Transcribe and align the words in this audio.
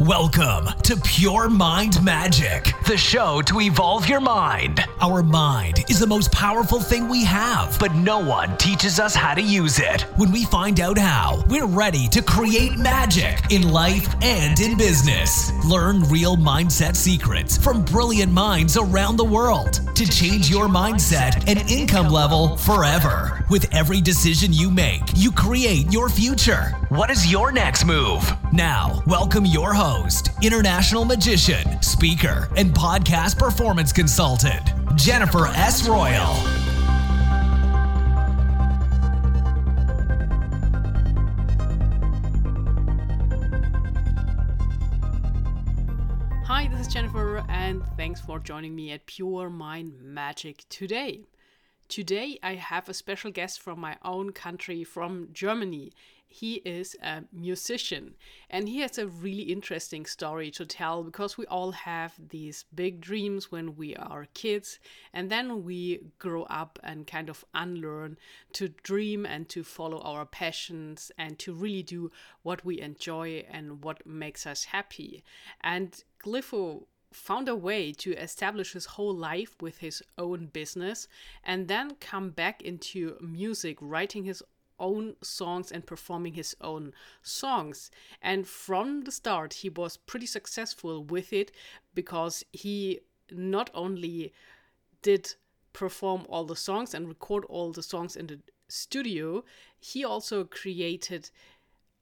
Welcome 0.00 0.68
to 0.84 0.96
Pure 0.96 1.50
Mind 1.50 2.02
Magic, 2.02 2.72
the 2.86 2.96
show 2.96 3.42
to 3.42 3.60
evolve 3.60 4.08
your 4.08 4.20
mind. 4.20 4.82
Our 5.00 5.22
mind 5.22 5.84
is 5.90 6.00
the 6.00 6.06
most 6.06 6.32
powerful 6.32 6.80
thing 6.80 7.08
we 7.08 7.24
have, 7.24 7.78
but 7.78 7.94
no 7.94 8.18
one 8.18 8.56
teaches 8.56 8.98
us 8.98 9.14
how 9.14 9.34
to 9.34 9.42
use 9.42 9.78
it. 9.78 10.02
When 10.16 10.32
we 10.32 10.44
find 10.46 10.80
out 10.80 10.96
how, 10.96 11.44
we're 11.46 11.66
ready 11.66 12.08
to 12.08 12.22
create 12.22 12.78
magic 12.78 13.38
in 13.50 13.70
life 13.70 14.12
and 14.22 14.58
in 14.60 14.78
business. 14.78 15.52
Learn 15.66 16.02
real 16.04 16.36
mindset 16.36 16.96
secrets 16.96 17.58
from 17.58 17.84
brilliant 17.84 18.32
minds 18.32 18.78
around 18.78 19.18
the 19.18 19.24
world 19.24 19.80
to 19.94 20.08
change 20.08 20.48
your 20.48 20.68
mindset 20.68 21.46
and 21.46 21.70
income 21.70 22.08
level 22.08 22.56
forever. 22.56 23.44
With 23.50 23.72
every 23.74 24.00
decision 24.00 24.54
you 24.54 24.70
make, 24.70 25.02
you 25.14 25.30
create 25.30 25.92
your 25.92 26.08
future. 26.08 26.72
What 26.92 27.08
is 27.08 27.32
your 27.32 27.52
next 27.52 27.86
move? 27.86 28.22
Now, 28.52 29.02
welcome 29.06 29.46
your 29.46 29.72
host, 29.72 30.28
international 30.42 31.06
magician, 31.06 31.80
speaker, 31.80 32.50
and 32.54 32.74
podcast 32.74 33.38
performance 33.38 33.94
consultant, 33.94 34.70
Jennifer 34.94 35.46
S. 35.46 35.88
Royal. 35.88 36.34
Hi, 46.44 46.68
this 46.70 46.86
is 46.86 46.92
Jennifer, 46.92 47.42
and 47.48 47.82
thanks 47.96 48.20
for 48.20 48.38
joining 48.38 48.74
me 48.74 48.92
at 48.92 49.06
Pure 49.06 49.48
Mind 49.48 49.94
Magic 50.02 50.64
today. 50.68 51.22
Today, 51.88 52.38
I 52.42 52.56
have 52.56 52.90
a 52.90 52.94
special 52.94 53.30
guest 53.30 53.62
from 53.62 53.80
my 53.80 53.96
own 54.04 54.32
country, 54.32 54.84
from 54.84 55.28
Germany. 55.32 55.92
He 56.32 56.54
is 56.64 56.96
a 57.02 57.24
musician, 57.30 58.14
and 58.48 58.66
he 58.66 58.80
has 58.80 58.96
a 58.96 59.06
really 59.06 59.42
interesting 59.42 60.06
story 60.06 60.50
to 60.52 60.64
tell 60.64 61.04
because 61.04 61.36
we 61.36 61.44
all 61.44 61.72
have 61.72 62.14
these 62.30 62.64
big 62.74 63.02
dreams 63.02 63.52
when 63.52 63.76
we 63.76 63.94
are 63.96 64.26
kids, 64.32 64.78
and 65.12 65.30
then 65.30 65.62
we 65.62 66.00
grow 66.18 66.44
up 66.44 66.78
and 66.82 67.06
kind 67.06 67.28
of 67.28 67.44
unlearn 67.52 68.16
to 68.54 68.68
dream 68.68 69.26
and 69.26 69.50
to 69.50 69.62
follow 69.62 70.00
our 70.00 70.24
passions 70.24 71.12
and 71.18 71.38
to 71.40 71.52
really 71.52 71.82
do 71.82 72.10
what 72.42 72.64
we 72.64 72.80
enjoy 72.80 73.44
and 73.50 73.84
what 73.84 74.06
makes 74.06 74.46
us 74.46 74.64
happy. 74.64 75.22
And 75.60 76.02
Glypho 76.24 76.86
found 77.12 77.46
a 77.46 77.54
way 77.54 77.92
to 77.92 78.14
establish 78.14 78.72
his 78.72 78.86
whole 78.86 79.14
life 79.14 79.54
with 79.60 79.78
his 79.78 80.02
own 80.16 80.46
business 80.46 81.08
and 81.44 81.68
then 81.68 81.96
come 81.96 82.30
back 82.30 82.62
into 82.62 83.18
music, 83.20 83.76
writing 83.80 84.24
his 84.24 84.42
own 84.78 85.16
songs 85.22 85.70
and 85.70 85.86
performing 85.86 86.34
his 86.34 86.56
own 86.60 86.92
songs. 87.22 87.90
And 88.20 88.46
from 88.46 89.02
the 89.04 89.12
start, 89.12 89.54
he 89.54 89.68
was 89.68 89.96
pretty 89.96 90.26
successful 90.26 91.04
with 91.04 91.32
it 91.32 91.52
because 91.94 92.44
he 92.52 93.00
not 93.30 93.70
only 93.74 94.32
did 95.02 95.34
perform 95.72 96.26
all 96.28 96.44
the 96.44 96.56
songs 96.56 96.94
and 96.94 97.08
record 97.08 97.44
all 97.46 97.72
the 97.72 97.82
songs 97.82 98.16
in 98.16 98.26
the 98.26 98.40
studio, 98.68 99.44
he 99.78 100.04
also 100.04 100.44
created 100.44 101.30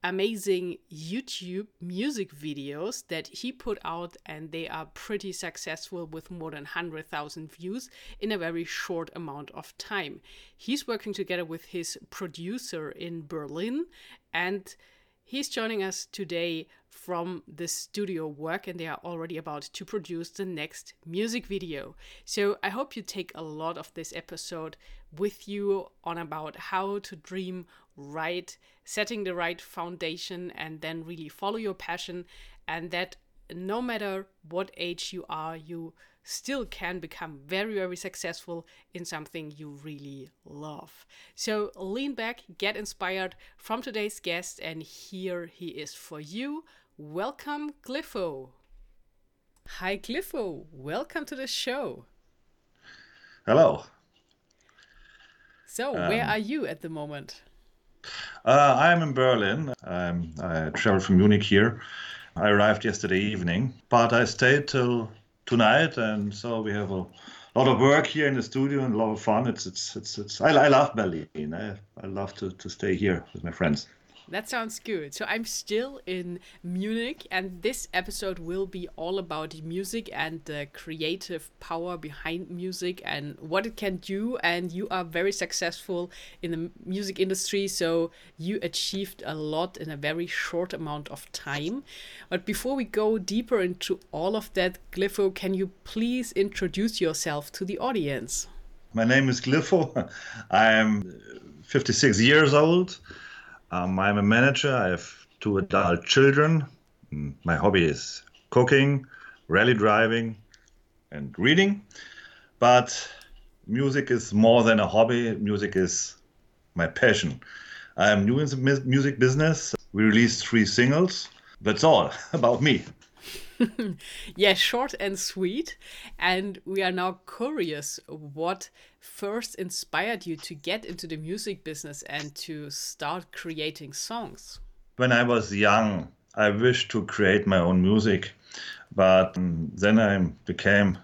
amazing 0.03 0.77
YouTube 0.91 1.67
music 1.79 2.33
videos 2.33 3.07
that 3.07 3.27
he 3.27 3.51
put 3.51 3.77
out, 3.85 4.17
and 4.25 4.51
they 4.51 4.67
are 4.67 4.87
pretty 4.93 5.31
successful 5.31 6.05
with 6.05 6.31
more 6.31 6.51
than 6.51 6.63
100,000 6.63 7.51
views 7.51 7.89
in 8.19 8.31
a 8.31 8.37
very 8.37 8.63
short 8.63 9.09
amount 9.15 9.51
of 9.51 9.77
time. 9.77 10.21
He's 10.57 10.87
working 10.87 11.13
together 11.13 11.45
with 11.45 11.65
his 11.65 11.97
producer 12.09 12.89
in 12.91 13.27
Berlin, 13.27 13.85
and 14.33 14.75
he's 15.23 15.49
joining 15.49 15.83
us 15.83 16.07
today 16.11 16.67
from 16.89 17.41
the 17.47 17.67
studio 17.67 18.27
work 18.27 18.67
and 18.67 18.77
they 18.79 18.85
are 18.85 18.99
already 19.05 19.37
about 19.37 19.61
to 19.61 19.85
produce 19.85 20.29
the 20.29 20.45
next 20.45 20.93
music 21.05 21.45
video. 21.45 21.95
So 22.25 22.57
I 22.61 22.69
hope 22.69 22.95
you 22.95 23.01
take 23.01 23.31
a 23.33 23.41
lot 23.41 23.77
of 23.77 23.93
this 23.93 24.11
episode 24.13 24.75
with 25.17 25.47
you 25.47 25.87
on 26.03 26.17
about 26.17 26.55
how 26.55 26.99
to 26.99 27.15
dream 27.15 27.65
right, 27.95 28.57
setting 28.83 29.23
the 29.23 29.35
right 29.35 29.59
foundation, 29.59 30.51
and 30.51 30.81
then 30.81 31.05
really 31.05 31.29
follow 31.29 31.57
your 31.57 31.73
passion. 31.73 32.25
And 32.67 32.91
that 32.91 33.17
no 33.53 33.81
matter 33.81 34.27
what 34.49 34.71
age 34.77 35.11
you 35.11 35.25
are, 35.29 35.57
you 35.57 35.93
still 36.23 36.65
can 36.65 36.99
become 36.99 37.39
very, 37.45 37.73
very 37.73 37.97
successful 37.97 38.65
in 38.93 39.05
something 39.05 39.51
you 39.55 39.69
really 39.83 40.29
love. 40.45 41.05
So 41.35 41.71
lean 41.75 42.13
back, 42.13 42.41
get 42.57 42.77
inspired 42.77 43.35
from 43.57 43.81
today's 43.81 44.19
guest, 44.19 44.59
and 44.61 44.83
here 44.83 45.47
he 45.47 45.69
is 45.69 45.93
for 45.93 46.19
you. 46.19 46.63
Welcome, 46.97 47.71
Glypho. 47.83 48.49
Hi, 49.67 49.97
Glypho. 49.97 50.65
Welcome 50.71 51.25
to 51.25 51.35
the 51.35 51.47
show. 51.47 52.05
Hello. 53.45 53.85
So, 55.73 55.95
um, 55.95 56.09
where 56.09 56.25
are 56.25 56.37
you 56.37 56.67
at 56.67 56.81
the 56.81 56.89
moment? 56.89 57.43
Uh, 58.43 58.75
I'm 58.77 59.01
in 59.01 59.13
Berlin. 59.13 59.73
Um, 59.85 60.33
I 60.43 60.69
traveled 60.71 61.05
from 61.05 61.15
Munich 61.15 61.43
here. 61.43 61.79
I 62.35 62.49
arrived 62.49 62.83
yesterday 62.83 63.21
evening, 63.21 63.73
but 63.87 64.11
I 64.11 64.25
stayed 64.25 64.67
till 64.67 65.09
tonight, 65.45 65.95
and 65.95 66.35
so 66.35 66.61
we 66.61 66.73
have 66.73 66.91
a 66.91 67.05
lot 67.55 67.69
of 67.69 67.79
work 67.79 68.05
here 68.05 68.27
in 68.27 68.35
the 68.35 68.43
studio 68.43 68.83
and 68.83 68.93
a 68.93 68.97
lot 68.97 69.13
of 69.13 69.21
fun. 69.21 69.47
It's 69.47 69.65
it's 69.65 69.95
it's, 69.95 70.17
it's 70.17 70.41
I, 70.41 70.65
I 70.65 70.67
love 70.67 70.93
Berlin. 70.93 71.53
I, 71.53 71.77
I 72.03 72.07
love 72.07 72.33
to, 72.35 72.51
to 72.51 72.69
stay 72.69 72.95
here 72.95 73.23
with 73.33 73.45
my 73.45 73.51
friends. 73.51 73.87
That 74.31 74.47
sounds 74.47 74.79
good. 74.79 75.13
So 75.13 75.25
I'm 75.27 75.43
still 75.43 75.99
in 76.05 76.39
Munich, 76.63 77.27
and 77.29 77.61
this 77.61 77.89
episode 77.93 78.39
will 78.39 78.65
be 78.65 78.87
all 78.95 79.19
about 79.19 79.61
music 79.61 80.09
and 80.13 80.39
the 80.45 80.69
creative 80.71 81.51
power 81.59 81.97
behind 81.97 82.49
music 82.49 83.01
and 83.03 83.37
what 83.41 83.65
it 83.65 83.75
can 83.75 83.97
do. 83.97 84.37
And 84.37 84.71
you 84.71 84.87
are 84.89 85.03
very 85.03 85.33
successful 85.33 86.11
in 86.41 86.51
the 86.51 86.71
music 86.85 87.19
industry, 87.19 87.67
so 87.67 88.11
you 88.37 88.57
achieved 88.61 89.21
a 89.25 89.35
lot 89.35 89.75
in 89.75 89.91
a 89.91 89.97
very 89.97 90.27
short 90.27 90.71
amount 90.71 91.09
of 91.09 91.29
time. 91.33 91.83
But 92.29 92.45
before 92.45 92.77
we 92.77 92.85
go 92.85 93.17
deeper 93.17 93.59
into 93.59 93.99
all 94.13 94.37
of 94.37 94.53
that, 94.53 94.77
Glypho, 94.93 95.35
can 95.35 95.53
you 95.53 95.71
please 95.83 96.31
introduce 96.31 97.01
yourself 97.01 97.51
to 97.51 97.65
the 97.65 97.77
audience? 97.79 98.47
My 98.93 99.03
name 99.03 99.27
is 99.27 99.41
Glypho. 99.41 100.09
I 100.51 100.71
am 100.71 101.19
56 101.63 102.21
years 102.21 102.53
old. 102.53 102.97
Um, 103.71 103.97
I'm 103.99 104.17
a 104.17 104.23
manager. 104.23 104.75
I 104.75 104.89
have 104.89 105.09
two 105.39 105.57
adult 105.57 106.05
children. 106.05 106.65
Mm, 107.13 107.33
my 107.45 107.55
hobby 107.55 107.85
is 107.85 108.21
cooking, 108.49 109.05
rally 109.47 109.73
driving, 109.73 110.35
and 111.11 111.33
reading. 111.39 111.81
But 112.59 113.09
music 113.67 114.11
is 114.11 114.33
more 114.33 114.63
than 114.63 114.81
a 114.81 114.87
hobby. 114.87 115.35
Music 115.37 115.77
is 115.77 116.15
my 116.75 116.87
passion. 116.87 117.39
I 117.95 118.09
am 118.11 118.25
new 118.25 118.39
in 118.39 118.47
the 118.47 118.81
music 118.85 119.19
business. 119.19 119.73
We 119.93 120.03
released 120.03 120.45
three 120.45 120.65
singles. 120.65 121.29
That's 121.61 121.85
all 121.85 122.11
about 122.33 122.61
me. 122.61 122.83
yeah, 124.35 124.53
short 124.53 124.93
and 124.99 125.17
sweet. 125.17 125.77
And 126.17 126.59
we 126.65 126.83
are 126.83 126.91
now 126.91 127.19
curious 127.37 127.99
what 128.07 128.69
first 128.99 129.55
inspired 129.55 130.25
you 130.25 130.35
to 130.37 130.55
get 130.55 130.85
into 130.85 131.07
the 131.07 131.17
music 131.17 131.63
business 131.63 132.03
and 132.03 132.33
to 132.35 132.69
start 132.69 133.31
creating 133.31 133.93
songs? 133.93 134.59
When 134.97 135.11
I 135.11 135.23
was 135.23 135.53
young, 135.53 136.09
I 136.35 136.49
wished 136.49 136.91
to 136.91 137.05
create 137.05 137.47
my 137.47 137.57
own 137.57 137.81
music. 137.81 138.31
But 138.93 139.37
um, 139.37 139.71
then 139.73 139.99
I 139.99 140.17
became 140.45 140.97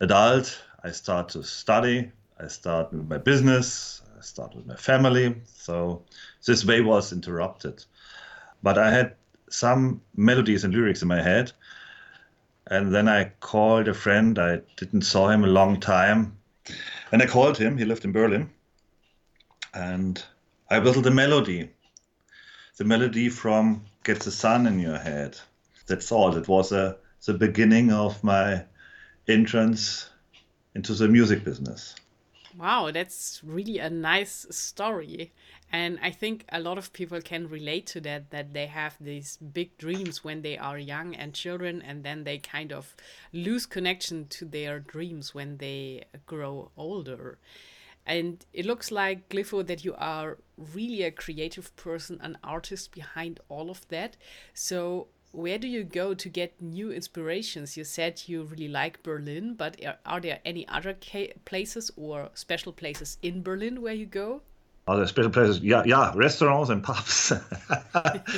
adult. 0.00 0.62
I 0.84 0.90
started 0.90 1.32
to 1.32 1.44
study. 1.44 2.10
I 2.38 2.48
started 2.48 3.08
my 3.08 3.18
business. 3.18 4.02
I 4.16 4.20
started 4.20 4.66
my 4.66 4.76
family. 4.76 5.34
So 5.44 6.02
this 6.44 6.64
way 6.64 6.80
was 6.80 7.12
interrupted. 7.12 7.84
But 8.62 8.78
I 8.78 8.90
had 8.90 9.14
some 9.50 10.00
melodies 10.16 10.64
and 10.64 10.74
lyrics 10.74 11.02
in 11.02 11.08
my 11.08 11.22
head. 11.22 11.52
And 12.70 12.94
then 12.94 13.08
I 13.08 13.32
called 13.40 13.88
a 13.88 13.94
friend. 13.94 14.38
I 14.38 14.60
didn't 14.76 15.02
saw 15.02 15.28
him 15.28 15.44
a 15.44 15.48
long 15.48 15.80
time. 15.80 16.36
And 17.12 17.22
I 17.22 17.26
called 17.26 17.56
him. 17.56 17.78
He 17.78 17.84
lived 17.84 18.04
in 18.04 18.12
Berlin. 18.12 18.50
And 19.72 20.22
I 20.70 20.78
whistled 20.78 21.06
a 21.06 21.10
melody. 21.10 21.70
The 22.76 22.84
melody 22.84 23.28
from 23.28 23.84
Get 24.04 24.20
the 24.20 24.30
Sun 24.30 24.66
in 24.66 24.78
Your 24.78 24.98
Head. 24.98 25.38
That's 25.86 26.12
all. 26.12 26.36
It 26.36 26.46
was 26.46 26.72
a, 26.72 26.96
the 27.24 27.34
beginning 27.34 27.90
of 27.90 28.22
my 28.22 28.64
entrance 29.26 30.10
into 30.74 30.94
the 30.94 31.08
music 31.08 31.44
business. 31.44 31.94
Wow, 32.56 32.90
that's 32.92 33.40
really 33.44 33.78
a 33.78 33.88
nice 33.88 34.46
story. 34.50 35.32
And 35.70 35.98
I 36.02 36.10
think 36.10 36.44
a 36.50 36.60
lot 36.60 36.78
of 36.78 36.92
people 36.94 37.20
can 37.20 37.48
relate 37.48 37.86
to 37.88 38.00
that, 38.00 38.30
that 38.30 38.54
they 38.54 38.66
have 38.66 38.96
these 39.00 39.36
big 39.36 39.76
dreams 39.76 40.24
when 40.24 40.40
they 40.40 40.56
are 40.56 40.78
young 40.78 41.14
and 41.14 41.34
children, 41.34 41.82
and 41.82 42.02
then 42.02 42.24
they 42.24 42.38
kind 42.38 42.72
of 42.72 42.96
lose 43.32 43.66
connection 43.66 44.28
to 44.28 44.46
their 44.46 44.80
dreams 44.80 45.34
when 45.34 45.58
they 45.58 46.04
grow 46.26 46.70
older. 46.76 47.38
And 48.06 48.46
it 48.54 48.64
looks 48.64 48.90
like, 48.90 49.28
Glypho, 49.28 49.66
that 49.66 49.84
you 49.84 49.94
are 49.98 50.38
really 50.56 51.02
a 51.02 51.10
creative 51.10 51.76
person, 51.76 52.18
an 52.22 52.38
artist 52.42 52.92
behind 52.92 53.40
all 53.50 53.68
of 53.70 53.86
that. 53.88 54.16
So, 54.54 55.08
where 55.32 55.58
do 55.58 55.68
you 55.68 55.84
go 55.84 56.14
to 56.14 56.28
get 56.30 56.62
new 56.62 56.90
inspirations? 56.90 57.76
You 57.76 57.84
said 57.84 58.22
you 58.26 58.44
really 58.44 58.68
like 58.68 59.02
Berlin, 59.02 59.54
but 59.54 59.84
are, 59.84 59.98
are 60.06 60.20
there 60.20 60.40
any 60.46 60.66
other 60.68 60.96
places 61.44 61.90
or 61.96 62.30
special 62.32 62.72
places 62.72 63.18
in 63.20 63.42
Berlin 63.42 63.82
where 63.82 63.92
you 63.92 64.06
go? 64.06 64.40
Other 64.88 65.06
special 65.06 65.30
places, 65.30 65.60
yeah, 65.60 65.82
yeah, 65.84 66.12
restaurants 66.14 66.70
and 66.70 66.82
pubs. 66.82 67.32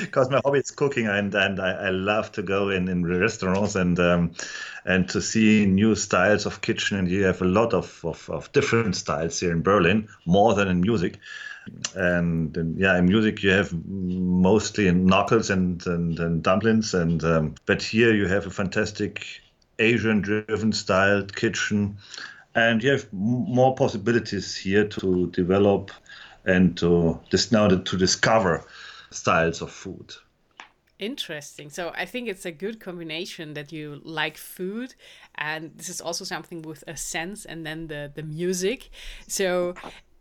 Because 0.00 0.30
my 0.30 0.40
hobby 0.44 0.58
is 0.58 0.70
cooking, 0.70 1.06
and 1.06 1.34
and 1.34 1.60
I, 1.60 1.86
I, 1.86 1.90
love 1.90 2.32
to 2.32 2.42
go 2.42 2.70
in 2.70 2.88
in 2.88 3.06
restaurants 3.06 3.76
and 3.76 3.98
um, 4.00 4.32
and 4.84 5.08
to 5.10 5.20
see 5.22 5.66
new 5.66 5.94
styles 5.94 6.46
of 6.46 6.60
kitchen. 6.60 6.98
And 6.98 7.08
you 7.08 7.24
have 7.24 7.40
a 7.40 7.44
lot 7.44 7.72
of, 7.72 8.00
of, 8.04 8.28
of 8.30 8.50
different 8.52 8.96
styles 8.96 9.38
here 9.38 9.52
in 9.52 9.62
Berlin, 9.62 10.08
more 10.26 10.54
than 10.54 10.68
in 10.68 10.80
Munich 10.80 11.18
and, 11.94 12.56
and, 12.56 12.78
yeah, 12.78 12.96
in 12.98 13.06
Munich 13.06 13.42
you 13.42 13.50
have 13.50 13.72
mostly 13.86 14.90
knuckles 14.90 15.50
and 15.50 15.84
and, 15.86 16.18
and 16.18 16.42
dumplings, 16.42 16.94
and 16.94 17.22
um, 17.24 17.54
but 17.66 17.82
here 17.82 18.14
you 18.14 18.26
have 18.26 18.46
a 18.46 18.50
fantastic 18.50 19.26
Asian-driven 19.78 20.72
styled 20.72 21.34
kitchen, 21.34 21.98
and 22.54 22.82
you 22.82 22.90
have 22.90 23.12
more 23.12 23.74
possibilities 23.74 24.56
here 24.56 24.86
to 24.86 25.28
develop 25.28 25.90
and 26.44 26.76
to 26.78 27.20
just 27.30 27.52
now 27.52 27.68
to 27.68 27.96
discover 27.96 28.64
styles 29.10 29.62
of 29.62 29.70
food. 29.70 30.14
Interesting. 30.98 31.70
So 31.70 31.92
I 31.94 32.04
think 32.04 32.28
it's 32.28 32.44
a 32.44 32.52
good 32.52 32.78
combination 32.78 33.54
that 33.54 33.72
you 33.72 34.00
like 34.04 34.36
food, 34.36 34.94
and 35.36 35.72
this 35.74 35.88
is 35.88 36.00
also 36.00 36.24
something 36.24 36.60
with 36.62 36.84
a 36.86 36.96
sense, 36.96 37.46
and 37.46 37.64
then 37.64 37.86
the 37.86 38.12
the 38.14 38.22
music. 38.22 38.90
So 39.26 39.74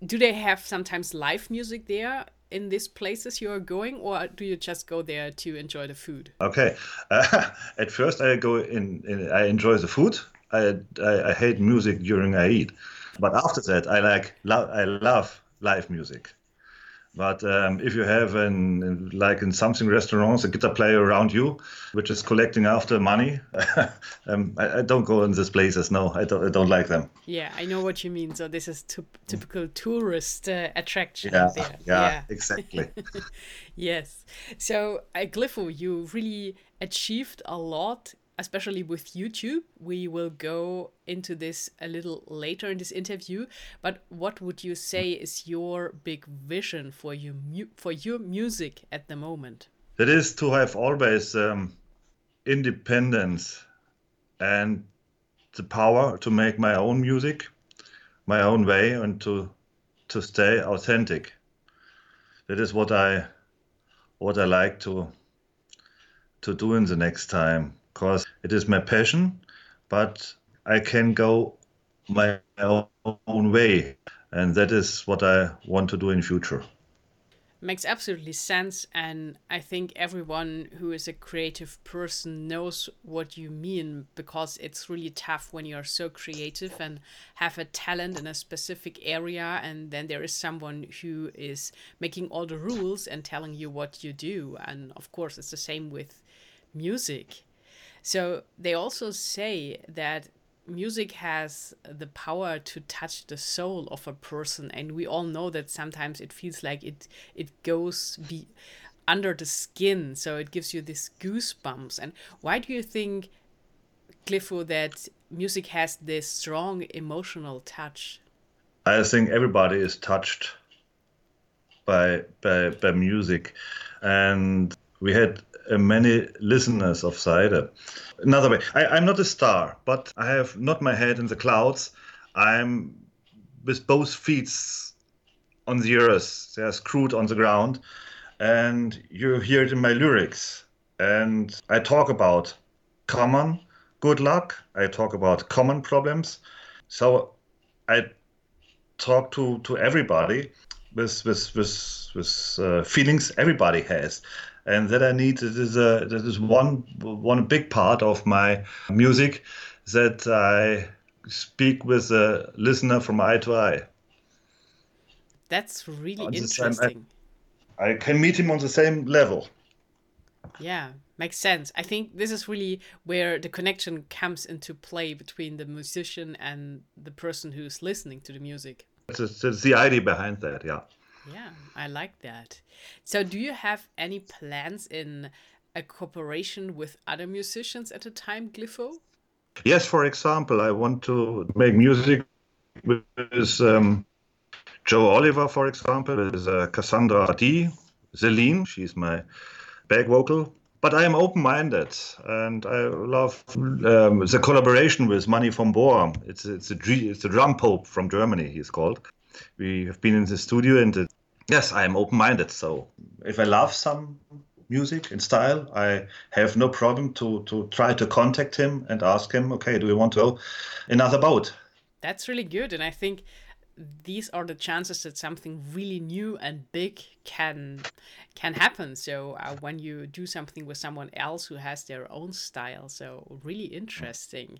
do 0.05 0.17
they 0.17 0.33
have 0.33 0.65
sometimes 0.65 1.13
live 1.13 1.49
music 1.49 1.87
there 1.87 2.25
in 2.51 2.69
these 2.69 2.87
places 2.87 3.41
you 3.41 3.51
are 3.51 3.59
going 3.59 3.95
or 3.97 4.27
do 4.27 4.45
you 4.45 4.55
just 4.55 4.87
go 4.87 5.01
there 5.01 5.29
to 5.31 5.55
enjoy 5.55 5.85
the 5.85 5.93
food 5.93 6.31
okay 6.41 6.75
uh, 7.11 7.49
at 7.77 7.91
first 7.91 8.21
i 8.21 8.35
go 8.35 8.57
in, 8.57 9.03
in, 9.07 9.31
i 9.31 9.45
enjoy 9.45 9.77
the 9.77 9.87
food 9.87 10.17
I, 10.51 10.77
I, 11.01 11.29
I 11.29 11.33
hate 11.33 11.59
music 11.59 11.99
during 11.99 12.35
i 12.35 12.49
eat 12.49 12.71
but 13.19 13.35
after 13.35 13.61
that 13.67 13.87
i 13.87 13.99
like 13.99 14.33
lo- 14.43 14.69
i 14.73 14.83
love 14.83 15.41
live 15.61 15.89
music 15.89 16.33
but 17.15 17.43
um, 17.43 17.79
if 17.79 17.95
you 17.95 18.03
have 18.03 18.35
an 18.35 19.09
like 19.13 19.41
in 19.41 19.51
something 19.51 19.87
restaurants 19.87 20.43
a 20.43 20.47
guitar 20.47 20.73
player 20.73 21.01
around 21.01 21.33
you, 21.33 21.57
which 21.93 22.11
is 22.11 22.21
collecting 22.21 22.65
after 22.65 22.99
money, 22.99 23.39
um, 24.27 24.53
I, 24.57 24.79
I, 24.79 24.81
don't 24.83 25.05
go 25.05 25.23
in 25.23 25.31
these 25.31 25.49
places. 25.49 25.89
No, 25.89 26.11
I 26.13 26.23
don't. 26.23 26.45
I 26.45 26.49
don't 26.49 26.69
like 26.69 26.87
them. 26.87 27.09
Yeah, 27.25 27.51
I 27.57 27.65
know 27.65 27.81
what 27.81 28.03
you 28.03 28.11
mean. 28.11 28.35
So 28.35 28.47
this 28.47 28.67
is 28.67 28.85
typical 29.27 29.67
tourist 29.69 30.47
uh, 30.47 30.69
attraction. 30.75 31.33
Yeah, 31.33 31.49
yeah, 31.57 31.75
yeah, 31.85 32.21
exactly. 32.29 32.89
yes. 33.75 34.23
So 34.59 35.01
at 35.15 35.31
Glypho, 35.31 35.77
you 35.77 36.07
really 36.13 36.55
achieved 36.79 37.41
a 37.45 37.57
lot 37.57 38.13
especially 38.39 38.83
with 38.83 39.13
YouTube. 39.13 39.63
We 39.79 40.07
will 40.07 40.29
go 40.29 40.91
into 41.05 41.35
this 41.35 41.69
a 41.81 41.87
little 41.87 42.23
later 42.27 42.71
in 42.71 42.77
this 42.77 42.91
interview. 42.91 43.45
But 43.81 44.01
what 44.07 44.39
would 44.41 44.63
you 44.63 44.75
say 44.75 45.11
is 45.11 45.45
your 45.45 45.93
big 46.03 46.25
vision 46.25 46.91
for 46.91 47.13
your 47.13 47.35
for 47.75 47.91
your 47.91 48.17
music 48.17 48.81
at 48.91 49.07
the 49.09 49.15
moment? 49.15 49.67
It 49.97 50.07
is 50.07 50.33
to 50.35 50.51
have 50.53 50.77
always 50.77 51.35
um, 51.35 51.73
independence 52.45 53.61
and 54.39 54.85
the 55.55 55.63
power 55.63 56.17
to 56.19 56.31
make 56.31 56.57
my 56.57 56.75
own 56.75 57.01
music, 57.01 57.49
my 58.25 58.41
own 58.41 58.65
way, 58.65 58.93
and 58.93 59.19
to 59.21 59.49
to 60.07 60.21
stay 60.21 60.61
authentic. 60.61 61.33
That 62.47 62.59
is 62.59 62.73
what 62.73 62.91
I 62.91 63.27
what 64.19 64.37
I 64.37 64.45
like 64.45 64.79
to 64.81 65.11
to 66.41 66.53
do 66.53 66.75
in 66.75 66.85
the 66.85 66.95
next 66.95 67.27
time 67.27 67.73
because 67.99 68.25
it 68.43 68.53
is 68.53 68.65
my 68.65 68.79
passion, 68.79 69.37
but 69.89 70.33
I 70.65 70.79
can 70.79 71.13
go 71.13 71.55
my 72.07 72.39
own 72.57 73.51
way, 73.51 73.97
and 74.31 74.55
that 74.55 74.71
is 74.71 75.05
what 75.05 75.21
I 75.21 75.49
want 75.67 75.89
to 75.89 75.97
do 75.97 76.09
in 76.09 76.21
future. 76.21 76.63
Makes 77.61 77.83
absolutely 77.83 78.31
sense, 78.31 78.87
and 78.93 79.37
I 79.49 79.59
think 79.59 79.91
everyone 79.97 80.69
who 80.79 80.93
is 80.93 81.09
a 81.09 81.13
creative 81.13 81.77
person 81.83 82.47
knows 82.47 82.87
what 83.03 83.35
you 83.35 83.49
mean 83.49 84.07
because 84.15 84.57
it's 84.61 84.89
really 84.89 85.09
tough 85.09 85.49
when 85.51 85.65
you're 85.65 85.83
so 85.83 86.07
creative 86.07 86.79
and 86.79 87.01
have 87.35 87.57
a 87.57 87.65
talent 87.65 88.17
in 88.17 88.27
a 88.27 88.33
specific 88.33 88.97
area, 89.03 89.59
and 89.61 89.91
then 89.91 90.07
there 90.07 90.23
is 90.23 90.33
someone 90.33 90.85
who 91.01 91.31
is 91.35 91.73
making 91.99 92.29
all 92.29 92.45
the 92.45 92.57
rules 92.57 93.07
and 93.07 93.25
telling 93.25 93.53
you 93.55 93.69
what 93.69 94.05
you 94.05 94.13
do. 94.13 94.55
And 94.63 94.93
of 94.95 95.11
course, 95.11 95.37
it's 95.37 95.51
the 95.51 95.57
same 95.57 95.89
with 95.89 96.23
music. 96.73 97.43
So 98.01 98.43
they 98.57 98.73
also 98.73 99.11
say 99.11 99.81
that 99.87 100.29
music 100.67 101.13
has 101.13 101.73
the 101.83 102.07
power 102.07 102.59
to 102.59 102.79
touch 102.81 103.25
the 103.27 103.37
soul 103.37 103.87
of 103.91 104.07
a 104.07 104.13
person. 104.13 104.71
And 104.71 104.91
we 104.93 105.05
all 105.05 105.23
know 105.23 105.49
that 105.49 105.69
sometimes 105.69 106.21
it 106.21 106.31
feels 106.31 106.63
like 106.63 106.83
it 106.83 107.07
it 107.35 107.63
goes 107.63 108.17
be 108.17 108.47
under 109.07 109.33
the 109.33 109.45
skin. 109.45 110.15
So 110.15 110.37
it 110.37 110.51
gives 110.51 110.73
you 110.73 110.81
this 110.81 111.09
goosebumps. 111.19 111.99
And 111.99 112.13
why 112.41 112.59
do 112.59 112.71
you 112.71 112.83
think 112.83 113.29
Glypho 114.25 114.65
that 114.67 115.07
music 115.31 115.67
has 115.67 115.97
this 115.97 116.27
strong 116.27 116.85
emotional 116.93 117.61
touch? 117.61 118.21
I 118.85 119.03
think 119.03 119.29
everybody 119.29 119.77
is 119.77 119.97
touched 119.97 120.51
by 121.85 122.23
by, 122.41 122.69
by 122.69 122.91
music. 122.91 123.55
And 124.01 124.75
we 124.99 125.13
had 125.13 125.41
uh, 125.69 125.77
many 125.77 126.27
listeners 126.39 127.03
of 127.03 127.17
Seide. 127.17 127.69
Another 128.19 128.49
way, 128.49 128.59
I, 128.75 128.85
I'm 128.85 129.05
not 129.05 129.19
a 129.19 129.25
star, 129.25 129.77
but 129.85 130.13
I 130.17 130.27
have 130.27 130.57
not 130.57 130.81
my 130.81 130.95
head 130.95 131.19
in 131.19 131.27
the 131.27 131.35
clouds. 131.35 131.91
I'm 132.35 132.95
with 133.63 133.87
both 133.87 134.13
feet 134.13 134.51
on 135.67 135.79
the 135.79 135.97
earth. 135.97 136.53
They're 136.55 136.71
screwed 136.71 137.13
on 137.13 137.27
the 137.27 137.35
ground. 137.35 137.79
And 138.39 139.01
you 139.09 139.39
hear 139.39 139.63
it 139.63 139.71
in 139.71 139.79
my 139.79 139.93
lyrics. 139.93 140.65
And 140.99 141.59
I 141.69 141.79
talk 141.79 142.09
about 142.09 142.53
common 143.07 143.59
good 143.99 144.19
luck. 144.19 144.55
I 144.75 144.87
talk 144.87 145.13
about 145.13 145.49
common 145.49 145.81
problems. 145.81 146.39
So 146.87 147.33
I 147.87 148.05
talk 148.97 149.31
to, 149.31 149.59
to 149.59 149.77
everybody 149.77 150.51
with, 150.95 151.23
with, 151.25 151.53
with, 151.55 152.07
with 152.15 152.59
uh, 152.59 152.83
feelings 152.83 153.31
everybody 153.37 153.81
has 153.81 154.21
and 154.65 154.89
that 154.89 155.03
I 155.03 155.11
need 155.11 155.37
that 155.39 155.57
is 155.57 155.75
a 155.77 156.05
that 156.09 156.25
is 156.25 156.39
one 156.39 156.83
one 157.01 157.45
big 157.45 157.69
part 157.69 158.01
of 158.01 158.25
my 158.25 158.63
music 158.89 159.43
that 159.93 160.27
I 160.27 160.89
speak 161.27 161.85
with 161.85 162.11
a 162.11 162.51
listener 162.55 162.99
from 162.99 163.21
eye 163.21 163.37
to 163.39 163.55
eye. 163.55 163.81
That's 165.49 165.87
really 165.87 166.25
interesting. 166.25 167.05
I, 167.77 167.91
I 167.91 167.93
can 167.95 168.21
meet 168.21 168.39
him 168.39 168.51
on 168.51 168.59
the 168.59 168.69
same 168.69 169.05
level. 169.05 169.47
Yeah, 170.59 170.89
makes 171.17 171.37
sense. 171.37 171.71
I 171.75 171.83
think 171.83 172.17
this 172.17 172.31
is 172.31 172.47
really 172.47 172.81
where 173.05 173.39
the 173.39 173.49
connection 173.49 174.05
comes 174.09 174.45
into 174.45 174.73
play 174.73 175.13
between 175.13 175.57
the 175.57 175.65
musician 175.65 176.35
and 176.39 176.81
the 177.01 177.11
person 177.11 177.51
who's 177.51 177.81
listening 177.81 178.21
to 178.21 178.33
the 178.33 178.39
music. 178.39 178.85
That's, 179.07 179.39
that's 179.39 179.61
the 179.61 179.73
idea 179.73 180.01
behind 180.01 180.41
that, 180.41 180.63
yeah. 180.65 180.81
Yeah, 181.31 181.49
I 181.75 181.87
like 181.87 182.19
that. 182.19 182.61
So, 183.03 183.23
do 183.23 183.39
you 183.39 183.53
have 183.53 183.87
any 183.97 184.19
plans 184.19 184.87
in 184.87 185.29
a 185.75 185.83
cooperation 185.83 186.75
with 186.75 186.97
other 187.07 187.27
musicians 187.27 187.91
at 187.91 188.05
a 188.05 188.11
time, 188.11 188.49
Glypho? 188.49 188.93
Yes, 189.65 189.85
for 189.85 190.05
example, 190.05 190.61
I 190.61 190.71
want 190.71 191.03
to 191.03 191.47
make 191.55 191.75
music 191.75 192.25
with 192.85 193.61
um, 193.61 194.05
Joe 194.85 195.07
Oliver, 195.07 195.47
for 195.47 195.67
example, 195.67 196.15
with 196.15 196.47
uh, 196.47 196.67
Cassandra 196.67 197.35
D. 197.37 197.69
Celine, 198.15 198.65
she's 198.65 198.95
my 198.95 199.21
back 199.87 200.07
vocal. 200.07 200.53
But 200.81 200.93
I 200.93 201.03
am 201.03 201.13
open 201.13 201.41
minded 201.41 201.93
and 202.25 202.65
I 202.65 202.87
love 202.87 203.43
um, 203.55 204.19
the 204.25 204.39
collaboration 204.41 205.07
with 205.07 205.27
Money 205.27 205.51
from 205.51 205.73
Bohr. 205.73 206.15
It's, 206.25 206.45
it's, 206.45 206.71
a, 206.71 206.77
it's 206.85 207.25
a 207.25 207.29
drum 207.29 207.57
pope 207.57 207.85
from 207.85 208.09
Germany, 208.09 208.49
he's 208.49 208.71
called. 208.71 209.01
We 209.57 209.85
have 209.85 210.01
been 210.01 210.15
in 210.15 210.25
the 210.25 210.37
studio 210.37 210.81
and 210.81 210.95
it 210.95 211.11
yes, 211.49 211.73
I 211.73 211.83
am 211.83 211.95
open 211.95 212.17
minded. 212.17 212.51
So 212.51 212.87
if 213.25 213.39
I 213.39 213.43
love 213.43 213.73
some 213.73 214.19
music 214.69 215.11
and 215.11 215.21
style, 215.21 215.67
I 215.75 216.05
have 216.31 216.55
no 216.55 216.69
problem 216.69 217.13
to 217.13 217.43
to 217.43 217.67
try 217.67 217.93
to 217.93 218.05
contact 218.05 218.55
him 218.55 218.85
and 218.89 219.03
ask 219.03 219.31
him, 219.33 219.51
okay, 219.53 219.79
do 219.79 219.87
we 219.87 219.93
want 219.93 220.13
to 220.13 220.19
go 220.19 220.39
another 220.87 221.17
boat? 221.17 221.53
That's 222.01 222.29
really 222.29 222.45
good, 222.45 222.71
and 222.71 222.83
I 222.83 222.91
think 222.91 223.23
these 224.03 224.29
are 224.29 224.45
the 224.45 224.55
chances 224.55 225.03
that 225.03 225.17
something 225.17 225.63
really 225.73 225.99
new 225.99 226.37
and 226.37 226.69
big 226.73 227.01
can 227.23 227.79
can 228.35 228.53
happen 228.53 228.93
so 228.93 229.37
uh, 229.39 229.55
when 229.61 229.79
you 229.79 230.05
do 230.05 230.25
something 230.25 230.65
with 230.65 230.77
someone 230.77 231.09
else 231.13 231.45
who 231.45 231.55
has 231.55 231.85
their 231.85 232.11
own 232.11 232.33
style 232.33 232.89
so 232.89 233.39
really 233.41 233.63
interesting 233.63 234.59